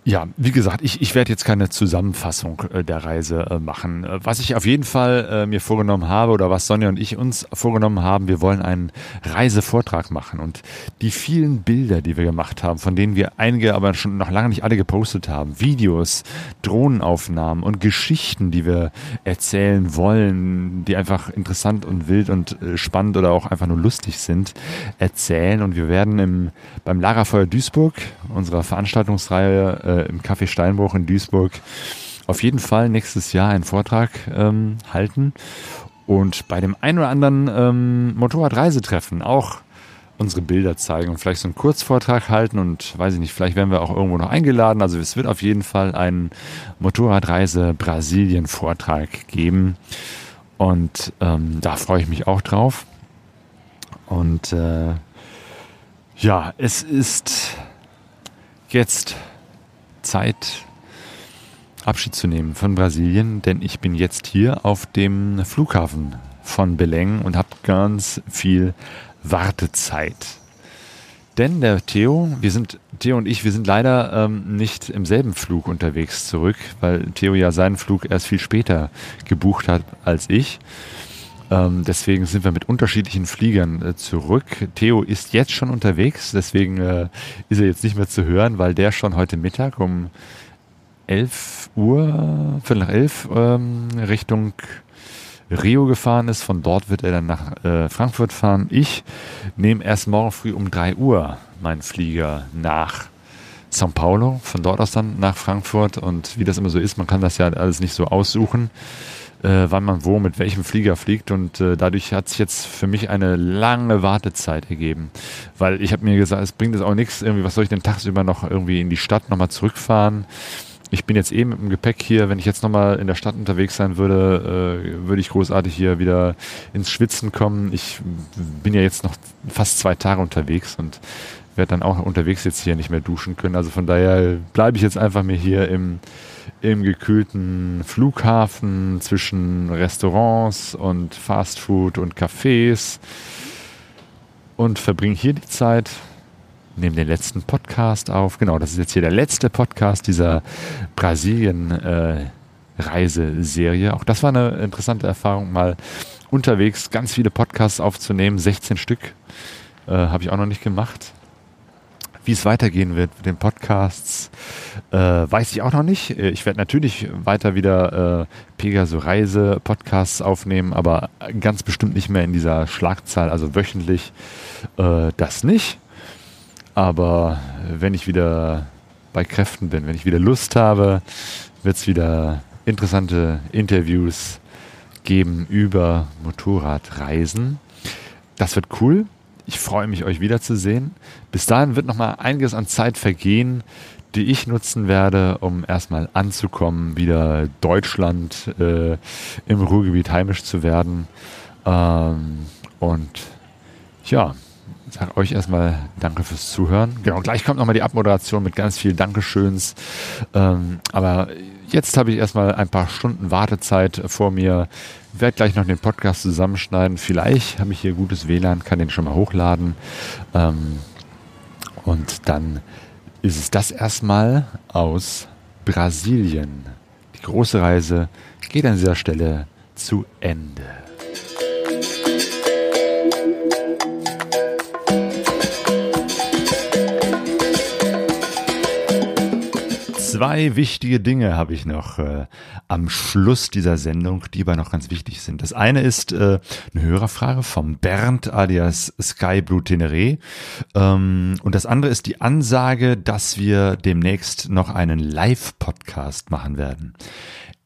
Ja, 0.07 0.27
wie 0.37 0.51
gesagt, 0.51 0.83
ich, 0.83 1.01
ich 1.01 1.15
werde 1.15 1.31
jetzt 1.31 1.45
keine 1.45 1.69
Zusammenfassung 1.69 2.61
äh, 2.71 2.83
der 2.83 3.03
Reise 3.03 3.47
äh, 3.49 3.57
machen. 3.57 4.03
Äh, 4.03 4.19
was 4.21 4.39
ich 4.39 4.53
auf 4.53 4.63
jeden 4.63 4.83
Fall 4.83 5.47
mir 5.47 5.59
vorgenommen 5.59 6.07
habe 6.07 6.31
oder 6.31 6.51
was 6.51 6.67
Sonja 6.67 6.89
und 6.89 6.99
ich 6.99 7.17
uns 7.17 7.47
vorgenommen 7.51 8.03
haben, 8.03 8.27
wir 8.27 8.39
wollen 8.39 8.61
einen 8.61 8.91
Reisevortrag 9.23 10.11
machen. 10.11 10.39
Und 10.39 10.61
die 11.01 11.09
vielen 11.09 11.63
Bilder, 11.63 12.01
die 12.01 12.17
wir 12.17 12.23
gemacht 12.23 12.61
haben, 12.61 12.77
von 12.77 12.95
denen 12.95 13.15
wir 13.15 13.33
einige 13.37 13.73
aber 13.73 13.95
schon 13.95 14.17
noch 14.17 14.29
lange 14.29 14.49
nicht 14.49 14.63
alle 14.63 14.77
gepostet 14.77 15.27
haben, 15.27 15.59
Videos, 15.59 16.23
Drohnenaufnahmen 16.61 17.63
und 17.63 17.79
Geschichten, 17.79 18.51
die 18.51 18.65
wir 18.65 18.91
erzählen 19.23 19.95
wollen, 19.95 20.85
die 20.85 20.95
einfach 20.95 21.29
interessant 21.29 21.83
und 21.83 22.07
wild 22.07 22.29
und 22.29 22.57
spannend 22.75 23.17
oder 23.17 23.31
auch 23.31 23.47
einfach 23.47 23.67
nur 23.67 23.77
lustig 23.77 24.19
sind, 24.19 24.53
erzählen. 24.99 25.63
Und 25.63 25.75
wir 25.75 25.87
werden 25.87 26.19
im, 26.19 26.51
beim 26.83 27.01
Lagerfeuer 27.01 27.47
Duisburg, 27.47 27.95
unserer 28.29 28.63
Veranstaltungsreihe, 28.63 29.94
äh, 29.95 30.09
im 30.09 30.21
Café 30.21 30.47
Steinbruch 30.47 30.95
in 30.95 31.05
Duisburg 31.05 31.51
auf 32.27 32.43
jeden 32.43 32.59
Fall 32.59 32.89
nächstes 32.89 33.33
Jahr 33.33 33.49
einen 33.49 33.63
Vortrag 33.63 34.11
ähm, 34.33 34.77
halten 34.91 35.33
und 36.07 36.47
bei 36.47 36.59
dem 36.61 36.75
ein 36.81 36.97
oder 36.97 37.09
anderen 37.09 37.49
ähm, 37.53 38.15
Motorradreisetreffen 38.15 39.21
auch 39.21 39.57
unsere 40.17 40.41
Bilder 40.41 40.77
zeigen 40.77 41.09
und 41.09 41.17
vielleicht 41.17 41.41
so 41.41 41.47
einen 41.47 41.55
Kurzvortrag 41.55 42.29
halten 42.29 42.57
und 42.57 42.97
weiß 42.97 43.15
ich 43.15 43.19
nicht, 43.19 43.33
vielleicht 43.33 43.55
werden 43.55 43.71
wir 43.71 43.81
auch 43.81 43.93
irgendwo 43.93 44.17
noch 44.17 44.29
eingeladen. 44.29 44.81
Also 44.81 44.97
es 44.97 45.17
wird 45.17 45.27
auf 45.27 45.41
jeden 45.41 45.63
Fall 45.63 45.93
einen 45.93 46.29
Motorradreise 46.79 47.73
Brasilien 47.73 48.47
Vortrag 48.47 49.27
geben 49.27 49.75
und 50.57 51.11
ähm, 51.19 51.59
da 51.59 51.75
freue 51.75 52.01
ich 52.01 52.07
mich 52.07 52.27
auch 52.27 52.41
drauf. 52.41 52.85
Und 54.07 54.53
äh, 54.53 54.93
ja, 56.17 56.53
es 56.57 56.81
ist 56.83 57.57
jetzt 58.69 59.15
Zeit, 60.05 60.63
Abschied 61.83 62.15
zu 62.15 62.27
nehmen 62.27 62.55
von 62.55 62.75
Brasilien, 62.75 63.41
denn 63.41 63.61
ich 63.61 63.79
bin 63.79 63.93
jetzt 63.93 64.27
hier 64.27 64.65
auf 64.65 64.85
dem 64.85 65.43
Flughafen 65.45 66.15
von 66.41 66.77
Belém 66.77 67.21
und 67.21 67.35
habe 67.35 67.49
ganz 67.63 68.21
viel 68.29 68.73
Wartezeit. 69.23 70.15
Denn 71.37 71.59
der 71.59 71.85
Theo, 71.85 72.29
wir 72.39 72.51
sind, 72.51 72.79
Theo 72.99 73.17
und 73.17 73.27
ich, 73.27 73.43
wir 73.43 73.51
sind 73.51 73.67
leider 73.67 74.25
ähm, 74.25 74.55
nicht 74.55 74.89
im 74.89 75.05
selben 75.05 75.33
Flug 75.33 75.67
unterwegs 75.67 76.27
zurück, 76.27 76.55
weil 76.79 77.11
Theo 77.13 77.35
ja 77.35 77.51
seinen 77.51 77.75
Flug 77.75 78.09
erst 78.09 78.27
viel 78.27 78.39
später 78.39 78.89
gebucht 79.25 79.67
hat 79.67 79.83
als 80.05 80.29
ich. 80.29 80.59
Ähm, 81.51 81.83
deswegen 81.85 82.25
sind 82.25 82.43
wir 82.43 82.51
mit 82.51 82.67
unterschiedlichen 82.67 83.25
Fliegern 83.25 83.81
äh, 83.81 83.95
zurück. 83.95 84.45
Theo 84.75 85.03
ist 85.03 85.33
jetzt 85.33 85.51
schon 85.51 85.69
unterwegs, 85.69 86.31
deswegen 86.31 86.77
äh, 86.79 87.09
ist 87.49 87.59
er 87.59 87.67
jetzt 87.67 87.83
nicht 87.83 87.95
mehr 87.95 88.07
zu 88.07 88.25
hören, 88.25 88.57
weil 88.57 88.73
der 88.73 88.91
schon 88.91 89.15
heute 89.15 89.37
Mittag 89.37 89.79
um 89.79 90.09
11 91.07 91.69
Uhr, 91.75 92.61
Viertel 92.63 92.79
nach 92.79 92.89
11 92.89 93.29
ähm, 93.35 93.87
Richtung 94.07 94.53
Rio 95.51 95.85
gefahren 95.85 96.29
ist. 96.29 96.41
Von 96.41 96.63
dort 96.63 96.89
wird 96.89 97.03
er 97.03 97.11
dann 97.11 97.27
nach 97.27 97.63
äh, 97.63 97.89
Frankfurt 97.89 98.33
fahren. 98.33 98.67
Ich 98.71 99.03
nehme 99.55 99.83
erst 99.83 100.07
morgen 100.07 100.31
früh 100.31 100.51
um 100.51 100.71
3 100.71 100.95
Uhr 100.95 101.37
meinen 101.61 101.83
Flieger 101.83 102.47
nach 102.53 103.05
São 103.71 103.91
Paulo, 103.91 104.39
von 104.43 104.63
dort 104.63 104.79
aus 104.79 104.91
dann 104.91 105.19
nach 105.19 105.35
Frankfurt. 105.35 105.99
Und 105.99 106.39
wie 106.39 106.43
das 106.43 106.57
immer 106.57 106.69
so 106.69 106.79
ist, 106.79 106.97
man 106.97 107.05
kann 107.05 107.21
das 107.21 107.37
ja 107.37 107.49
alles 107.49 107.79
nicht 107.79 107.93
so 107.93 108.05
aussuchen 108.05 108.71
äh, 109.45 109.71
wann 109.71 109.83
man 109.83 110.03
wo 110.03 110.19
mit 110.19 110.39
welchem 110.39 110.63
Flieger 110.63 110.95
fliegt 110.95 111.31
und 111.31 111.61
äh, 111.61 111.77
dadurch 111.77 112.11
hat 112.13 112.29
sich 112.29 112.39
jetzt 112.39 112.65
für 112.65 112.87
mich 112.87 113.09
eine 113.09 113.35
lange 113.35 114.01
Wartezeit 114.01 114.69
ergeben, 114.69 115.11
weil 115.57 115.81
ich 115.81 115.93
habe 115.93 116.03
mir 116.03 116.17
gesagt, 116.17 116.43
es 116.43 116.51
bringt 116.51 116.73
jetzt 116.73 116.83
auch 116.83 116.95
nichts, 116.95 117.21
irgendwie, 117.21 117.43
was 117.43 117.55
soll 117.55 117.63
ich 117.63 117.69
denn 117.69 117.83
tagsüber 117.83 118.23
noch 118.23 118.49
irgendwie 118.49 118.81
in 118.81 118.89
die 118.89 118.97
Stadt 118.97 119.29
nochmal 119.29 119.49
zurückfahren? 119.49 120.25
ich 120.91 121.05
bin 121.05 121.15
jetzt 121.15 121.31
eben 121.31 121.51
eh 121.51 121.55
mit 121.55 121.61
dem 121.61 121.69
Gepäck 121.69 122.01
hier, 122.01 122.29
wenn 122.29 122.39
ich 122.39 122.45
jetzt 122.45 122.63
nochmal 122.63 122.99
in 122.99 123.07
der 123.07 123.15
Stadt 123.15 123.35
unterwegs 123.35 123.75
sein 123.75 123.97
würde, 123.97 124.81
äh, 124.83 125.07
würde 125.07 125.19
ich 125.19 125.29
großartig 125.29 125.73
hier 125.75 125.99
wieder 125.99 126.35
ins 126.73 126.89
Schwitzen 126.89 127.31
kommen. 127.31 127.73
Ich 127.73 127.99
bin 128.63 128.73
ja 128.73 128.81
jetzt 128.81 129.03
noch 129.03 129.15
fast 129.47 129.79
zwei 129.79 129.95
Tage 129.95 130.21
unterwegs 130.21 130.75
und 130.77 130.99
werde 131.55 131.69
dann 131.69 131.83
auch 131.83 131.99
unterwegs 131.99 132.43
jetzt 132.43 132.61
hier 132.63 132.75
nicht 132.75 132.89
mehr 132.89 133.01
duschen 133.01 133.35
können. 133.35 133.55
Also 133.55 133.69
von 133.69 133.85
daher 133.85 134.37
bleibe 134.53 134.77
ich 134.77 134.83
jetzt 134.83 134.97
einfach 134.97 135.23
mir 135.23 135.35
hier 135.35 135.67
im, 135.69 135.99
im 136.61 136.83
gekühlten 136.83 137.83
Flughafen 137.83 139.01
zwischen 139.01 139.69
Restaurants 139.69 140.75
und 140.75 141.15
Fastfood 141.15 141.97
und 141.97 142.15
Cafés 142.15 142.99
und 144.57 144.79
verbringe 144.79 145.15
hier 145.15 145.33
die 145.33 145.41
Zeit, 145.41 145.89
nehme 146.75 146.95
den 146.95 147.07
letzten 147.07 147.43
Podcast 147.43 148.09
auf. 148.09 148.37
Genau, 148.37 148.59
das 148.59 148.71
ist 148.71 148.77
jetzt 148.77 148.93
hier 148.93 149.01
der 149.01 149.11
letzte 149.11 149.49
Podcast 149.49 150.07
dieser 150.07 150.43
Brasilien-Reiseserie. 150.95 153.87
Äh, 153.87 153.91
Auch 153.91 154.03
das 154.03 154.23
war 154.23 154.29
eine 154.29 154.49
interessante 154.57 155.07
Erfahrung, 155.07 155.51
mal 155.51 155.75
unterwegs 156.31 156.89
ganz 156.89 157.13
viele 157.13 157.29
Podcasts 157.29 157.79
aufzunehmen. 157.79 158.37
16 158.37 158.77
Stück 158.77 158.99
äh, 159.87 159.91
habe 159.91 160.23
ich 160.23 160.29
auch 160.29 160.37
noch 160.37 160.45
nicht 160.45 160.63
gemacht. 160.63 161.13
Wie 162.25 162.31
es 162.31 162.43
weitergehen 162.43 162.95
wird 162.95 163.11
mit 163.17 163.25
den 163.27 163.37
Podcasts, 163.37 164.31
äh, 164.91 164.97
weiß 164.97 165.51
ich 165.51 165.61
auch 165.61 165.71
noch 165.71 165.83
nicht. 165.83 166.17
Äh, 166.17 166.29
ich 166.29 166.45
werde 166.47 166.57
natürlich 166.57 167.07
weiter 167.13 167.53
wieder 167.53 168.21
äh, 168.21 168.25
Pegaso 168.57 168.97
Reise 168.97 169.61
Podcasts 169.63 170.23
aufnehmen, 170.23 170.73
aber 170.73 171.09
ganz 171.39 171.61
bestimmt 171.61 171.93
nicht 171.93 172.09
mehr 172.09 172.23
in 172.23 172.33
dieser 172.33 172.65
Schlagzahl, 172.65 173.29
also 173.29 173.53
wöchentlich. 173.53 174.11
Äh, 174.77 175.11
das 175.17 175.43
nicht. 175.43 175.77
Aber 176.73 177.39
wenn 177.69 177.93
ich 177.93 178.07
wieder 178.07 178.65
bei 179.13 179.23
Kräften 179.23 179.69
bin, 179.69 179.85
wenn 179.85 179.95
ich 179.95 180.05
wieder 180.05 180.19
Lust 180.19 180.55
habe, 180.55 181.03
wird 181.61 181.77
es 181.77 181.87
wieder 181.87 182.41
interessante 182.65 183.39
Interviews 183.51 184.39
geben 185.03 185.45
über 185.49 186.07
Motorradreisen. 186.23 187.59
Das 188.37 188.55
wird 188.55 188.65
cool. 188.81 189.05
Ich 189.47 189.59
freue 189.59 189.87
mich, 189.87 190.03
euch 190.03 190.19
wiederzusehen. 190.19 190.91
Bis 191.31 191.45
dahin 191.45 191.75
wird 191.75 191.85
noch 191.85 191.95
mal 191.95 192.13
einiges 192.13 192.53
an 192.53 192.67
Zeit 192.67 192.97
vergehen, 192.97 193.63
die 194.15 194.25
ich 194.25 194.47
nutzen 194.47 194.87
werde, 194.87 195.37
um 195.39 195.65
erstmal 195.67 196.09
anzukommen, 196.13 196.97
wieder 196.97 197.47
Deutschland 197.61 198.53
äh, 198.59 198.97
im 199.45 199.61
Ruhrgebiet 199.61 200.09
heimisch 200.09 200.43
zu 200.43 200.63
werden. 200.63 201.07
Ähm, 201.65 202.45
und 202.79 203.21
ja, 204.05 204.35
sage 204.89 205.17
euch 205.17 205.31
erstmal 205.31 205.77
Danke 205.99 206.23
fürs 206.23 206.51
Zuhören. 206.51 206.95
Genau, 207.03 207.19
gleich 207.21 207.43
kommt 207.43 207.59
nochmal 207.59 207.75
die 207.75 207.81
Abmoderation 207.81 208.43
mit 208.43 208.55
ganz 208.55 208.77
vielen 208.77 208.95
Dankeschöns. 208.95 209.75
Ähm, 210.33 210.79
aber 210.91 211.27
jetzt 211.69 211.97
habe 211.97 212.11
ich 212.11 212.17
erstmal 212.17 212.53
ein 212.55 212.69
paar 212.69 212.87
Stunden 212.87 213.31
Wartezeit 213.31 214.01
vor 214.07 214.31
mir. 214.31 214.67
Werde 215.13 215.35
gleich 215.35 215.55
noch 215.55 215.65
den 215.65 215.77
Podcast 215.77 216.21
zusammenschneiden. 216.21 216.97
Vielleicht 216.97 217.59
habe 217.59 217.71
ich 217.73 217.79
hier 217.79 217.93
gutes 217.93 218.27
WLAN, 218.27 218.63
kann 218.63 218.79
den 218.79 218.89
schon 218.89 219.05
mal 219.05 219.15
hochladen. 219.15 219.75
Ähm, 220.33 220.79
und 221.83 222.27
dann 222.27 222.61
ist 223.21 223.37
es 223.37 223.51
das 223.51 223.71
erstmal 223.71 224.45
aus 224.67 225.27
Brasilien. 225.63 226.65
Die 227.15 227.21
große 227.21 227.61
Reise 227.61 228.09
geht 228.49 228.65
an 228.65 228.75
dieser 228.75 228.95
Stelle 228.95 229.47
zu 229.75 230.05
Ende. 230.19 230.84
Zwei 240.15 240.55
wichtige 240.55 241.01
Dinge 241.01 241.35
habe 241.35 241.53
ich 241.53 241.65
noch 241.65 241.99
äh, 241.99 242.27
am 242.69 242.87
Schluss 242.87 243.49
dieser 243.49 243.77
Sendung, 243.77 244.23
die 244.33 244.43
aber 244.43 244.55
noch 244.55 244.71
ganz 244.71 244.89
wichtig 244.89 245.21
sind. 245.21 245.41
Das 245.41 245.51
eine 245.51 245.81
ist 245.81 246.13
äh, 246.13 246.39
eine 246.73 246.83
Hörerfrage 246.83 247.43
vom 247.43 247.77
Bernd 247.79 248.31
alias 248.31 248.93
Sky 249.01 249.41
Blue 249.41 249.61
Tenere. 249.61 250.17
Ähm, 250.73 251.35
und 251.43 251.53
das 251.53 251.65
andere 251.65 251.91
ist 251.91 252.05
die 252.05 252.21
Ansage, 252.21 252.95
dass 252.95 253.37
wir 253.37 253.75
demnächst 253.75 254.49
noch 254.49 254.69
einen 254.69 254.99
Live-Podcast 254.99 256.31
machen 256.31 256.57
werden. 256.57 256.93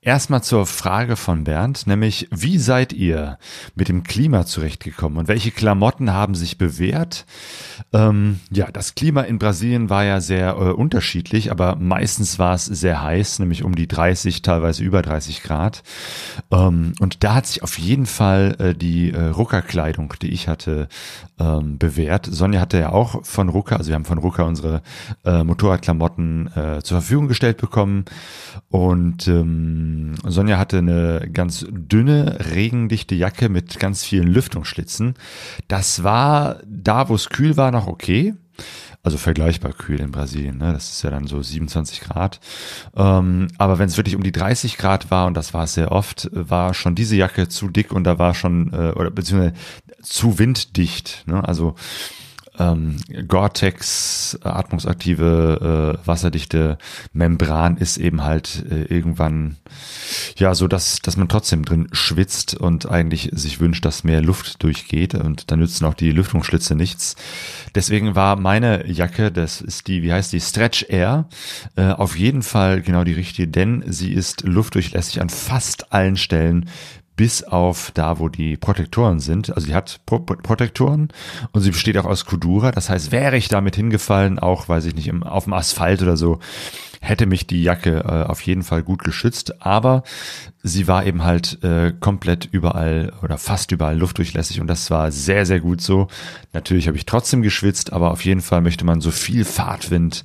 Erstmal 0.02 0.42
zur 0.42 0.66
Frage 0.66 1.18
von 1.18 1.44
Bernd, 1.44 1.86
nämlich 1.86 2.30
wie 2.32 2.58
seid 2.58 2.94
ihr 2.94 3.38
mit 3.76 3.90
dem 3.90 4.04
Klima 4.04 4.46
zurechtgekommen 4.46 5.18
und 5.18 5.28
welche 5.28 5.52
Klamotten 5.52 6.14
haben 6.14 6.36
sich 6.36 6.58
bewährt? 6.58 7.26
Ähm, 7.92 8.40
ja, 8.50 8.72
das 8.72 8.96
Klima 8.96 9.24
in 9.24 9.40
Brasilien 9.40 9.90
war 9.90 10.06
ja 10.06 10.22
sehr 10.22 10.52
äh, 10.52 10.72
unterschiedlich, 10.72 11.52
aber 11.52 11.76
meistens 11.76 12.40
war 12.40 12.54
es 12.54 12.64
sehr 12.64 13.04
heiß, 13.04 13.40
nämlich 13.40 13.66
um 13.66 13.76
die 13.76 13.90
30, 13.90 14.42
teilweise 14.42 14.86
über 14.86 15.02
30 15.02 15.44
Grad. 15.44 15.84
Ähm, 16.50 16.94
und 17.02 17.26
da 17.26 17.36
hat 17.36 17.48
sich 17.48 17.62
auf 17.62 17.78
jeden 17.78 18.06
Fall 18.06 18.56
äh, 18.58 18.76
die 18.76 19.12
äh, 19.12 19.22
Rucker-Kleidung, 19.22 20.14
die 20.22 20.30
ich 20.30 20.48
hatte, 20.48 20.88
ähm, 21.40 21.78
bewährt. 21.78 22.26
Sonja 22.26 22.62
hatte 22.62 22.80
ja 22.80 22.94
auch 22.94 23.26
von 23.26 23.50
Rucker, 23.50 23.76
also 23.76 23.90
wir 23.90 23.96
haben 23.96 24.06
von 24.06 24.18
Rucker 24.18 24.46
unsere 24.46 24.82
äh, 25.26 25.44
Motorradklamotten 25.44 26.48
äh, 26.56 26.84
zur 26.84 27.02
Verfügung 27.02 27.28
gestellt 27.28 27.58
bekommen 27.58 28.06
und 28.70 29.28
ähm, 30.00 30.16
Sonja 30.26 30.58
hatte 30.58 30.80
eine 30.80 31.30
ganz 31.32 31.66
dünne, 31.70 32.38
regendichte 32.54 33.16
Jacke 33.16 33.50
mit 33.50 33.80
ganz 33.80 34.04
vielen 34.04 34.28
Lüftungsschlitzen. 34.28 35.16
Das 35.68 36.04
war 36.04 36.60
da, 36.66 37.10
wo 37.10 37.16
es 37.16 37.30
kühl 37.30 37.58
war, 37.58 37.72
noch 37.72 37.88
okay. 37.88 38.34
Also 39.02 39.18
vergleichbar 39.18 39.72
kühl 39.72 40.02
in 40.02 40.12
Brasilien, 40.12 40.58
ne? 40.58 40.74
das 40.74 40.92
ist 40.92 41.04
ja 41.04 41.10
dann 41.10 41.26
so 41.26 41.42
27 41.42 42.02
Grad. 42.02 42.42
Ähm, 42.98 43.48
aber 43.58 43.80
wenn 43.80 43.88
es 43.88 43.96
wirklich 43.96 44.18
um 44.18 44.24
die 44.24 44.34
30 44.34 44.78
Grad 44.78 45.10
war, 45.10 45.26
und 45.28 45.36
das 45.36 45.54
war 45.54 45.64
es 45.64 45.74
sehr 45.76 45.94
oft, 45.94 46.30
war 46.34 46.74
schon 46.74 46.96
diese 46.96 47.16
Jacke 47.16 47.48
zu 47.48 47.70
dick 47.70 47.94
und 47.94 48.04
da 48.04 48.20
war 48.20 48.34
schon, 48.34 48.74
äh, 48.74 48.92
oder 48.92 49.10
beziehungsweise 49.10 49.54
zu 50.02 50.38
winddicht. 50.38 51.24
Ne? 51.28 51.42
Also 51.48 51.76
ähm, 52.60 52.98
Gore-Tex, 53.28 54.40
äh, 54.44 54.48
atmungsaktive, 54.48 55.98
äh, 56.04 56.08
wasserdichte 56.08 56.78
Membran 57.14 57.78
ist 57.78 57.98
eben 57.98 58.24
halt 58.24 58.66
äh, 58.70 58.84
irgendwann 58.84 59.58
ja 60.38 60.54
so, 60.56 60.68
dass, 60.68 61.00
dass 61.00 61.18
man 61.18 61.30
trotzdem 61.30 61.66
drin 61.66 61.88
schwitzt 61.92 62.56
und 62.56 62.90
eigentlich 62.90 63.30
sich 63.34 63.60
wünscht, 63.60 63.86
dass 63.86 64.04
mehr 64.04 64.22
Luft 64.22 64.62
durchgeht 64.64 65.16
und 65.16 65.52
dann 65.52 65.60
nützen 65.60 65.86
auch 65.86 65.94
die 65.94 66.12
Lüftungsschlitze 66.12 66.76
nichts. 66.76 67.16
Deswegen 67.76 68.16
war 68.16 68.36
meine 68.36 68.88
Jacke, 68.88 69.32
das 69.32 69.62
ist 69.62 69.88
die, 69.88 70.04
wie 70.04 70.12
heißt 70.12 70.34
die, 70.34 70.42
Stretch 70.42 70.86
Air, 70.90 71.28
äh, 71.76 71.92
auf 71.92 72.18
jeden 72.18 72.44
Fall 72.44 72.82
genau 72.82 73.04
die 73.04 73.14
richtige, 73.14 73.48
denn 73.48 73.84
sie 73.88 74.14
ist 74.14 74.44
luftdurchlässig 74.44 75.22
an 75.22 75.30
fast 75.30 75.94
allen 75.94 76.18
Stellen 76.18 76.70
bis 77.20 77.44
auf 77.44 77.92
da, 77.96 78.18
wo 78.20 78.30
die 78.30 78.56
Protektoren 78.56 79.20
sind. 79.20 79.54
Also 79.54 79.68
die 79.68 79.76
hat 79.76 80.00
Pro 80.06 80.20
Protektoren 80.20 81.10
und 81.52 81.62
sie 81.62 81.72
besteht 81.72 81.98
auch 81.98 82.06
aus 82.06 82.24
Kudura. 82.24 82.72
Das 82.72 82.90
heißt, 82.90 83.12
wäre 83.12 83.36
ich 83.36 83.50
damit 83.50 83.76
hingefallen, 83.76 84.40
auch, 84.40 84.70
weiß 84.70 84.86
ich 84.86 84.96
nicht, 84.96 85.10
im, 85.10 85.24
auf 85.24 85.44
dem 85.44 85.52
Asphalt 85.52 86.02
oder 86.02 86.16
so, 86.16 86.40
hätte 87.02 87.26
mich 87.26 87.46
die 87.46 87.62
Jacke 87.62 88.06
äh, 88.06 88.24
auf 88.24 88.40
jeden 88.44 88.64
Fall 88.64 88.84
gut 88.84 89.04
geschützt, 89.04 89.62
aber 89.62 90.04
sie 90.62 90.88
war 90.88 91.06
eben 91.06 91.24
halt 91.24 91.64
äh, 91.64 91.94
komplett 92.00 92.48
überall 92.52 93.14
oder 93.24 93.38
fast 93.38 93.72
überall 93.72 93.98
luftdurchlässig 93.98 94.60
und 94.60 94.68
das 94.68 94.92
war 94.92 95.12
sehr, 95.12 95.46
sehr 95.46 95.60
gut 95.60 95.82
so. 95.82 96.08
Natürlich 96.52 96.88
habe 96.88 96.98
ich 96.98 97.06
trotzdem 97.06 97.42
geschwitzt, 97.42 97.94
aber 97.94 98.12
auf 98.12 98.26
jeden 98.26 98.42
Fall 98.42 98.62
möchte 98.62 98.86
man 98.86 99.02
so 99.02 99.12
viel 99.12 99.46
Fahrtwind 99.46 100.24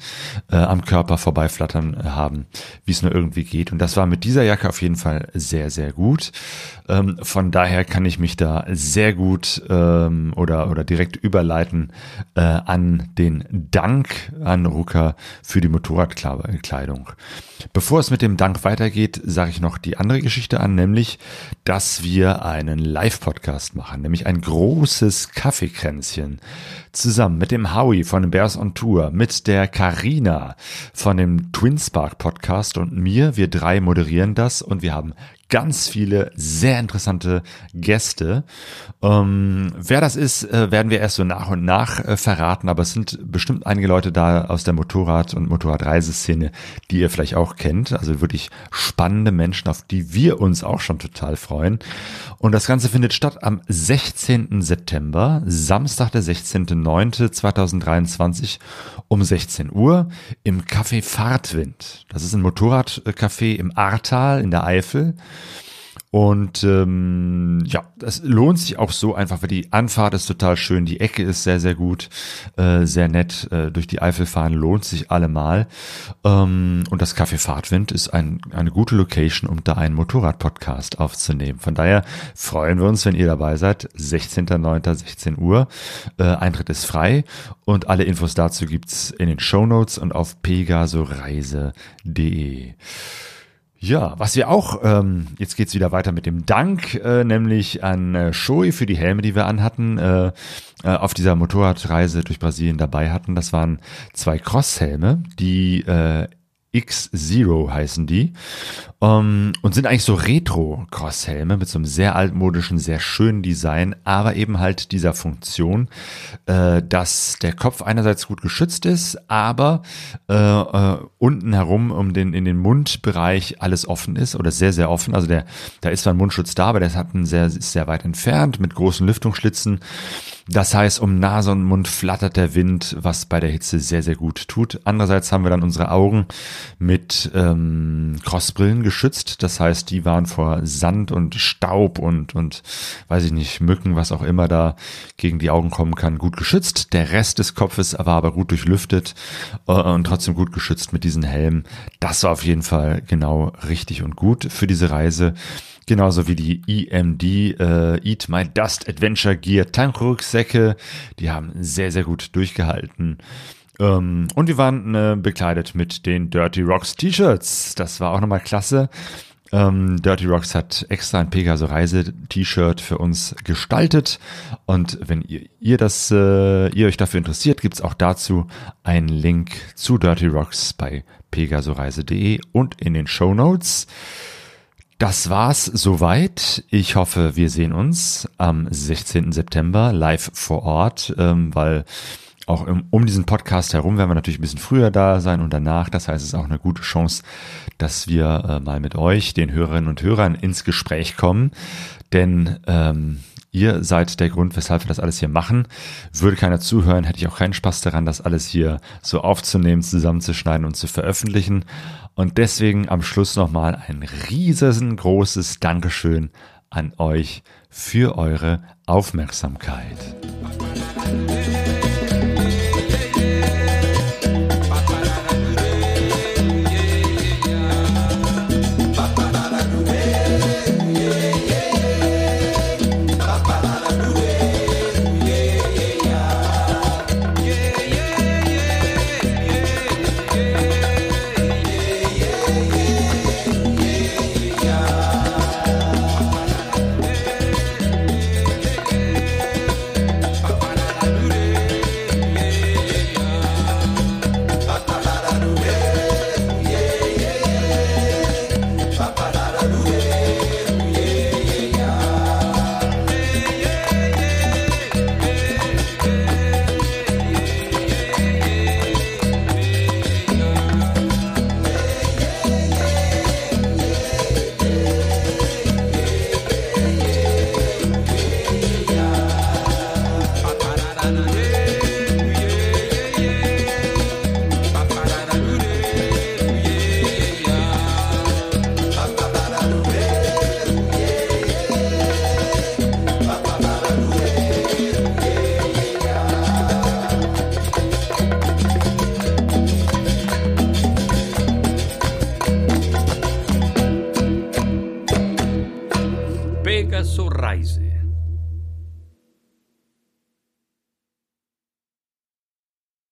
äh, 0.51 0.57
am 0.57 0.85
Körper 0.85 1.19
vorbeiflattern 1.19 1.95
äh, 1.95 2.05
haben, 2.09 2.47
wie 2.85 2.93
es 2.93 3.03
nur 3.03 3.15
irgendwie 3.15 3.45
geht. 3.45 3.73
Und 3.73 3.79
das 3.79 3.97
war 3.97 4.07
mit 4.07 4.25
dieser 4.25 4.43
Jacke 4.43 4.69
auf 4.69 4.83
jeden 4.83 4.97
Fall 4.97 5.29
sehr, 5.35 5.71
sehr 5.71 5.93
gut. 5.93 6.33
Ähm, 6.89 7.19
von 7.23 7.51
daher 7.51 7.85
kann 7.85 8.05
ich 8.05 8.19
mich 8.19 8.37
da 8.37 8.65
sehr 8.69 9.13
gut 9.13 9.63
ähm, 9.69 10.33
oder, 10.37 10.71
oder 10.71 10.83
direkt 10.83 11.17
überleiten 11.17 11.93
äh, 12.35 12.41
an 12.41 13.11
den 13.17 13.45
Dank 13.51 14.33
an 14.43 14.67
Rucker 14.67 15.15
für 15.43 15.61
die 15.61 15.69
Motorradkleidung. 15.69 17.11
Bevor 17.73 18.01
es 18.01 18.11
mit 18.11 18.21
dem 18.23 18.37
Dank 18.37 18.65
weitergeht, 18.65 19.21
sage 19.25 19.51
ich 19.51 19.61
noch 19.61 19.79
die 19.79 19.97
andere 19.97 20.21
Geschichte 20.25 20.59
an, 20.59 20.75
nämlich, 20.75 21.19
dass 21.65 22.03
wir 22.03 22.45
einen 22.45 22.79
Live-Podcast 22.79 23.77
machen, 23.77 24.01
nämlich 24.01 24.27
ein 24.27 24.41
großes 24.41 25.33
Kaffeekränzchen 25.33 26.41
zusammen 26.93 27.37
mit 27.37 27.51
dem 27.51 27.75
Howie 27.75 28.05
von 28.05 28.23
den 28.23 28.31
Bears 28.31 28.57
on 28.57 28.73
Tour, 28.75 29.11
mit 29.11 29.47
der 29.47 29.69
Karina 29.69 30.57
von 30.95 31.19
dem 31.19 31.53
Twinspark 31.53 32.17
Podcast 32.17 32.79
und 32.79 32.97
mir. 32.97 33.37
Wir 33.37 33.49
drei 33.49 33.81
moderieren 33.81 34.35
das 34.35 34.63
und 34.63 34.81
wir 34.81 34.95
haben 34.95 35.13
ganz 35.55 35.87
viele 35.87 36.33
sehr 36.35 36.81
interessante 36.81 37.45
Gäste. 37.75 38.43
Ähm, 39.03 39.73
wer 39.79 40.01
das 40.01 40.17
ist, 40.17 40.43
äh, 40.43 40.73
werden 40.73 40.91
wir 40.91 40.99
erst 40.99 41.15
so 41.15 41.23
nach 41.23 41.49
und 41.49 41.65
nach 41.65 42.05
äh, 42.05 42.17
verraten, 42.17 42.69
aber 42.69 42.83
es 42.83 42.93
sind 42.93 43.21
bestimmt 43.31 43.65
einige 43.65 43.87
Leute 43.87 44.11
da 44.11 44.47
aus 44.47 44.65
der 44.65 44.75
Motorrad- 44.75 45.33
und 45.33 45.49
Motorradreiseszene, 45.49 46.51
die 46.91 46.99
ihr 46.99 47.09
vielleicht 47.09 47.37
auch 47.37 47.55
kennt. 47.55 47.93
Also 47.93 48.21
wirklich 48.21 48.51
spannende 48.73 49.31
Menschen, 49.31 49.69
auf 49.69 49.83
die 49.83 50.13
wir 50.13 50.41
uns 50.41 50.65
auch 50.65 50.81
schon 50.81 50.99
total 50.99 51.37
freuen. 51.37 51.79
Und 52.39 52.51
das 52.51 52.67
Ganze 52.67 52.89
findet 52.89 53.15
statt 53.15 53.45
am 53.45 53.61
16. 53.69 54.61
September, 54.61 55.41
Samstag, 55.47 56.11
der 56.11 56.25
16.09.2023 56.25 58.59
um 59.07 59.23
16 59.23 59.71
Uhr 59.71 60.09
im 60.43 60.63
Café 60.63 61.01
Fahrtwind. 61.01 62.07
Das 62.09 62.25
ist 62.25 62.35
ein 62.35 62.43
Motorradcafé 62.43 63.55
im 63.55 63.71
Ahrtal 63.77 64.41
in 64.41 64.51
der 64.51 64.65
Eifel. 64.65 65.15
Und 66.15 66.63
ähm, 66.63 67.65
ja, 67.67 67.83
das 67.99 68.23
lohnt 68.23 68.61
sich 68.61 68.79
auch 68.79 68.93
so 68.93 69.17
einfach, 69.17 69.43
weil 69.43 69.49
die 69.49 69.73
Anfahrt 69.73 70.15
ist 70.15 70.27
total 70.27 70.57
schön, 70.57 70.87
die 70.87 71.01
Ecke 71.01 71.25
ist 71.25 71.43
sehr, 71.43 71.59
sehr 71.59 71.75
gut, 71.75 72.09
äh, 72.57 72.87
sehr 72.87 73.09
nett. 73.09 73.49
Äh, 73.51 73.73
durch 73.73 73.89
die 73.89 74.01
Eifel 74.01 74.25
fahren 74.25 74.53
lohnt 74.53 74.85
sich 74.85 75.11
allemal. 75.11 75.67
Ähm, 76.23 76.85
und 76.89 77.03
das 77.03 77.17
Café 77.17 77.37
Fahrtwind 77.37 77.91
ist 77.91 78.11
ein, 78.11 78.41
eine 78.53 78.71
gute 78.71 78.95
Location, 78.95 79.51
um 79.51 79.65
da 79.65 79.73
einen 79.73 79.97
Motorrad-Podcast 79.97 81.01
aufzunehmen. 81.01 81.59
Von 81.59 81.75
daher 81.75 82.05
freuen 82.37 82.79
wir 82.79 82.87
uns, 82.87 83.05
wenn 83.07 83.17
ihr 83.17 83.27
dabei 83.27 83.57
seid. 83.57 83.89
16.09. 83.99 84.95
16 84.95 85.37
Uhr. 85.37 85.67
Äh, 86.19 86.37
Eintritt 86.37 86.71
ist 86.71 86.85
frei 86.85 87.25
und 87.65 87.89
alle 87.89 88.05
Infos 88.05 88.35
dazu 88.35 88.67
gibt's 88.67 89.11
in 89.11 89.27
den 89.27 89.41
Show 89.41 89.67
Notes 89.67 89.99
und 89.99 90.15
auf 90.15 90.41
pegasoreise.de. 90.43 92.75
Ja, 93.85 94.15
was 94.17 94.35
wir 94.35 94.49
auch, 94.49 94.81
ähm, 94.83 95.27
jetzt 95.39 95.59
geht's 95.59 95.75
wieder 95.75 95.93
weiter 95.93 96.11
mit 96.11 96.25
dem 96.25 96.47
Dank, 96.47 96.95
äh, 96.95 97.23
nämlich 97.23 97.85
an 97.85 98.15
äh, 98.15 98.33
Shoei 98.33 98.73
für 98.73 98.87
die 98.87 98.97
Helme, 98.97 99.21
die 99.21 99.35
wir 99.35 99.45
anhatten, 99.45 99.99
äh, 99.99 100.33
äh, 100.85 100.89
auf 100.89 101.13
dieser 101.13 101.37
Motorradreise 101.37 102.25
durch 102.25 102.39
Brasilien 102.39 102.79
dabei 102.79 103.11
hatten. 103.11 103.35
Das 103.35 103.53
waren 103.53 103.81
zwei 104.15 104.39
Crosshelme, 104.39 105.23
die 105.39 105.83
äh, 105.83 106.29
X-Zero 106.75 107.71
heißen 107.73 108.07
die. 108.07 108.33
Um, 108.99 109.11
ähm, 109.11 109.53
und 109.63 109.75
sind 109.75 109.87
eigentlich 109.87 110.05
so 110.05 110.15
Retro-Crosshelme 110.15 111.57
mit 111.57 111.69
so 111.69 111.79
einem 111.79 111.85
sehr 111.85 112.17
altmodischen, 112.17 112.79
sehr 112.79 113.01
schönen 113.01 113.43
Design, 113.43 113.95
aber 114.05 114.35
eben 114.35 114.61
halt 114.61 114.93
dieser 114.93 115.13
Funktion, 115.13 115.89
äh, 116.47 116.83
dass 116.83 117.37
der 117.41 117.53
Kopf 117.53 117.83
einerseits 117.83 118.27
gut 118.27 118.41
geschützt 118.41 118.87
ist, 118.87 119.31
aber 119.31 119.83
äh, 120.29 120.35
äh, 120.35 120.99
unten 121.19 121.53
herum 121.53 121.91
um 121.91 122.15
den, 122.15 122.35
in 122.35 122.45
den 122.45 122.57
Mundbereich 122.57 123.61
alles 123.63 123.87
offen 123.87 124.17
ist 124.17 124.37
oder 124.37 124.51
sehr, 124.51 124.73
sehr 124.73 124.91
offen. 124.91 125.15
Also 125.15 125.27
der, 125.27 125.45
da 125.81 125.91
ist 125.91 126.03
zwar 126.03 126.15
ein 126.15 126.19
Mundschutz 126.19 126.55
da, 126.55 126.67
aber 126.67 126.81
der 126.81 126.95
hat 126.95 127.15
einen 127.15 127.27
sehr, 127.27 127.47
ist 127.47 127.73
sehr 127.73 127.87
weit 127.87 128.05
entfernt 128.05 128.59
mit 128.59 128.75
großen 128.75 129.07
Lüftungsschlitzen. 129.07 129.81
Das 130.47 130.75
heißt, 130.75 131.01
um 131.01 131.19
Nase 131.19 131.53
und 131.53 131.65
Mund 131.65 131.89
flattert 131.89 132.37
der 132.37 132.55
Wind, 132.55 132.97
was 132.99 133.25
bei 133.25 133.41
der 133.41 133.51
Hitze 133.51 133.81
sehr, 133.81 134.03
sehr 134.03 134.15
gut 134.15 134.47
tut. 134.49 134.81
Andererseits 134.85 135.33
haben 135.33 135.43
wir 135.43 135.51
dann 135.51 135.63
unsere 135.63 135.91
Augen 135.91 136.27
mit 136.79 137.31
ähm, 137.35 138.17
Crossbrillen 138.25 138.83
geschützt. 138.83 139.43
Das 139.43 139.61
heißt, 139.61 139.91
die 139.91 140.05
waren 140.05 140.27
vor 140.27 140.61
Sand 140.65 141.13
und 141.13 141.35
Staub 141.35 141.99
und, 141.99 142.35
und 142.35 142.63
weiß 143.09 143.25
ich 143.25 143.33
nicht, 143.33 143.61
Mücken, 143.61 143.97
was 143.97 144.13
auch 144.13 144.23
immer 144.23 144.49
da 144.49 144.77
gegen 145.17 145.39
die 145.39 145.51
Augen 145.51 145.71
kommen 145.71 145.95
kann, 145.95 146.19
gut 146.19 146.37
geschützt. 146.37 146.93
Der 146.93 147.13
Rest 147.13 147.39
des 147.39 147.55
Kopfes 147.55 147.97
war 147.99 148.17
aber 148.17 148.33
gut 148.33 148.51
durchlüftet 148.51 149.15
äh, 149.67 149.73
und 149.73 150.05
trotzdem 150.05 150.35
gut 150.35 150.53
geschützt 150.53 150.93
mit 150.93 151.05
diesen 151.05 151.23
Helmen. 151.23 151.65
Das 152.01 152.23
war 152.23 152.33
auf 152.33 152.45
jeden 152.45 152.63
Fall 152.63 153.03
genau 153.07 153.53
richtig 153.69 154.03
und 154.03 154.17
gut 154.17 154.51
für 154.51 154.67
diese 154.67 154.91
Reise. 154.91 155.35
Genauso 155.87 156.27
wie 156.27 156.35
die 156.35 156.63
EMD 156.67 157.23
äh, 157.25 157.99
Eat 157.99 158.29
My 158.29 158.49
Dust 158.49 158.89
Adventure 158.89 159.37
Gear 159.37 159.71
Tankrucksäcke. 159.71 160.77
Die 161.19 161.31
haben 161.31 161.53
sehr, 161.61 161.93
sehr 161.93 162.05
gut 162.05 162.35
durchgehalten. 162.35 163.19
Ähm, 163.81 164.29
und 164.35 164.49
wir 164.49 164.57
waren 164.59 164.95
äh, 164.95 165.17
bekleidet 165.19 165.75
mit 165.75 166.07
den 166.07 166.31
Dirty 166.31 166.63
Rocks 166.63 166.97
T-Shirts. 166.97 167.75
Das 167.75 168.01
war 168.01 168.13
auch 168.13 168.21
nochmal 168.21 168.41
klasse. 168.41 168.89
Ähm, 169.53 170.03
Dirty 170.03 170.27
Rocks 170.27 170.55
hat 170.55 170.87
extra 170.89 171.21
ein 171.21 171.31
Pegaso 171.31 171.67
Reise 171.67 172.13
T-Shirt 172.29 172.81
für 172.81 172.99
uns 172.99 173.37
gestaltet. 173.45 174.19
Und 174.67 174.99
wenn 175.01 175.23
ihr, 175.23 175.43
ihr 175.61 175.77
das, 175.77 176.11
äh, 176.11 176.69
ihr 176.71 176.87
euch 176.87 176.97
dafür 176.97 177.19
interessiert, 177.19 177.61
gibt's 177.61 177.81
auch 177.81 177.95
dazu 177.95 178.47
einen 178.83 179.09
Link 179.09 179.53
zu 179.75 179.99
Dirty 179.99 180.27
Rocks 180.27 180.73
bei 180.73 181.05
pegasoreise.de 181.31 182.41
und 182.53 182.81
in 182.81 182.95
den 182.95 183.07
Show 183.07 183.35
Notes. 183.35 183.87
Das 184.99 185.29
war's 185.31 185.65
soweit. 185.65 186.65
Ich 186.71 186.97
hoffe, 186.97 187.37
wir 187.37 187.51
sehen 187.51 187.73
uns 187.73 188.29
am 188.39 188.67
16. 188.71 189.33
September 189.33 189.93
live 189.93 190.31
vor 190.33 190.63
Ort, 190.63 191.15
ähm, 191.19 191.55
weil 191.55 191.85
auch 192.47 192.67
im, 192.67 192.85
um 192.91 193.07
diesen 193.07 193.25
Podcast 193.25 193.73
herum 193.73 193.97
werden 193.97 194.11
wir 194.11 194.15
natürlich 194.15 194.39
ein 194.39 194.43
bisschen 194.43 194.59
früher 194.59 194.91
da 194.91 195.21
sein 195.21 195.41
und 195.41 195.53
danach. 195.53 195.89
Das 195.89 196.09
heißt, 196.09 196.23
es 196.23 196.29
ist 196.29 196.35
auch 196.35 196.45
eine 196.45 196.59
gute 196.59 196.83
Chance, 196.83 197.23
dass 197.79 198.09
wir 198.09 198.45
äh, 198.49 198.61
mal 198.61 198.81
mit 198.81 198.97
euch, 198.97 199.35
den 199.35 199.51
Hörerinnen 199.53 199.89
und 199.89 200.03
Hörern, 200.03 200.35
ins 200.35 200.65
Gespräch 200.65 201.17
kommen. 201.17 201.53
Denn 202.13 202.59
ähm, 202.67 203.21
Ihr 203.55 203.85
seid 203.85 204.19
der 204.19 204.31
Grund, 204.31 204.57
weshalb 204.57 204.83
wir 204.83 204.89
das 204.89 204.99
alles 204.99 205.21
hier 205.21 205.29
machen. 205.29 205.69
Würde 206.13 206.37
keiner 206.37 206.59
zuhören, 206.59 207.05
hätte 207.05 207.21
ich 207.21 207.29
auch 207.29 207.39
keinen 207.39 207.53
Spaß 207.53 207.83
daran, 207.83 208.05
das 208.05 208.21
alles 208.21 208.49
hier 208.49 208.81
so 209.01 209.21
aufzunehmen, 209.21 209.81
zusammenzuschneiden 209.81 210.67
und 210.67 210.75
zu 210.75 210.89
veröffentlichen. 210.89 211.65
Und 212.17 212.37
deswegen 212.37 212.89
am 212.89 213.01
Schluss 213.01 213.37
nochmal 213.37 213.81
ein 213.87 214.05
riesengroßes 214.29 215.61
Dankeschön 215.61 216.31
an 216.69 216.95
euch 216.99 217.45
für 217.71 218.19
eure 218.19 218.65
Aufmerksamkeit. 218.87 220.17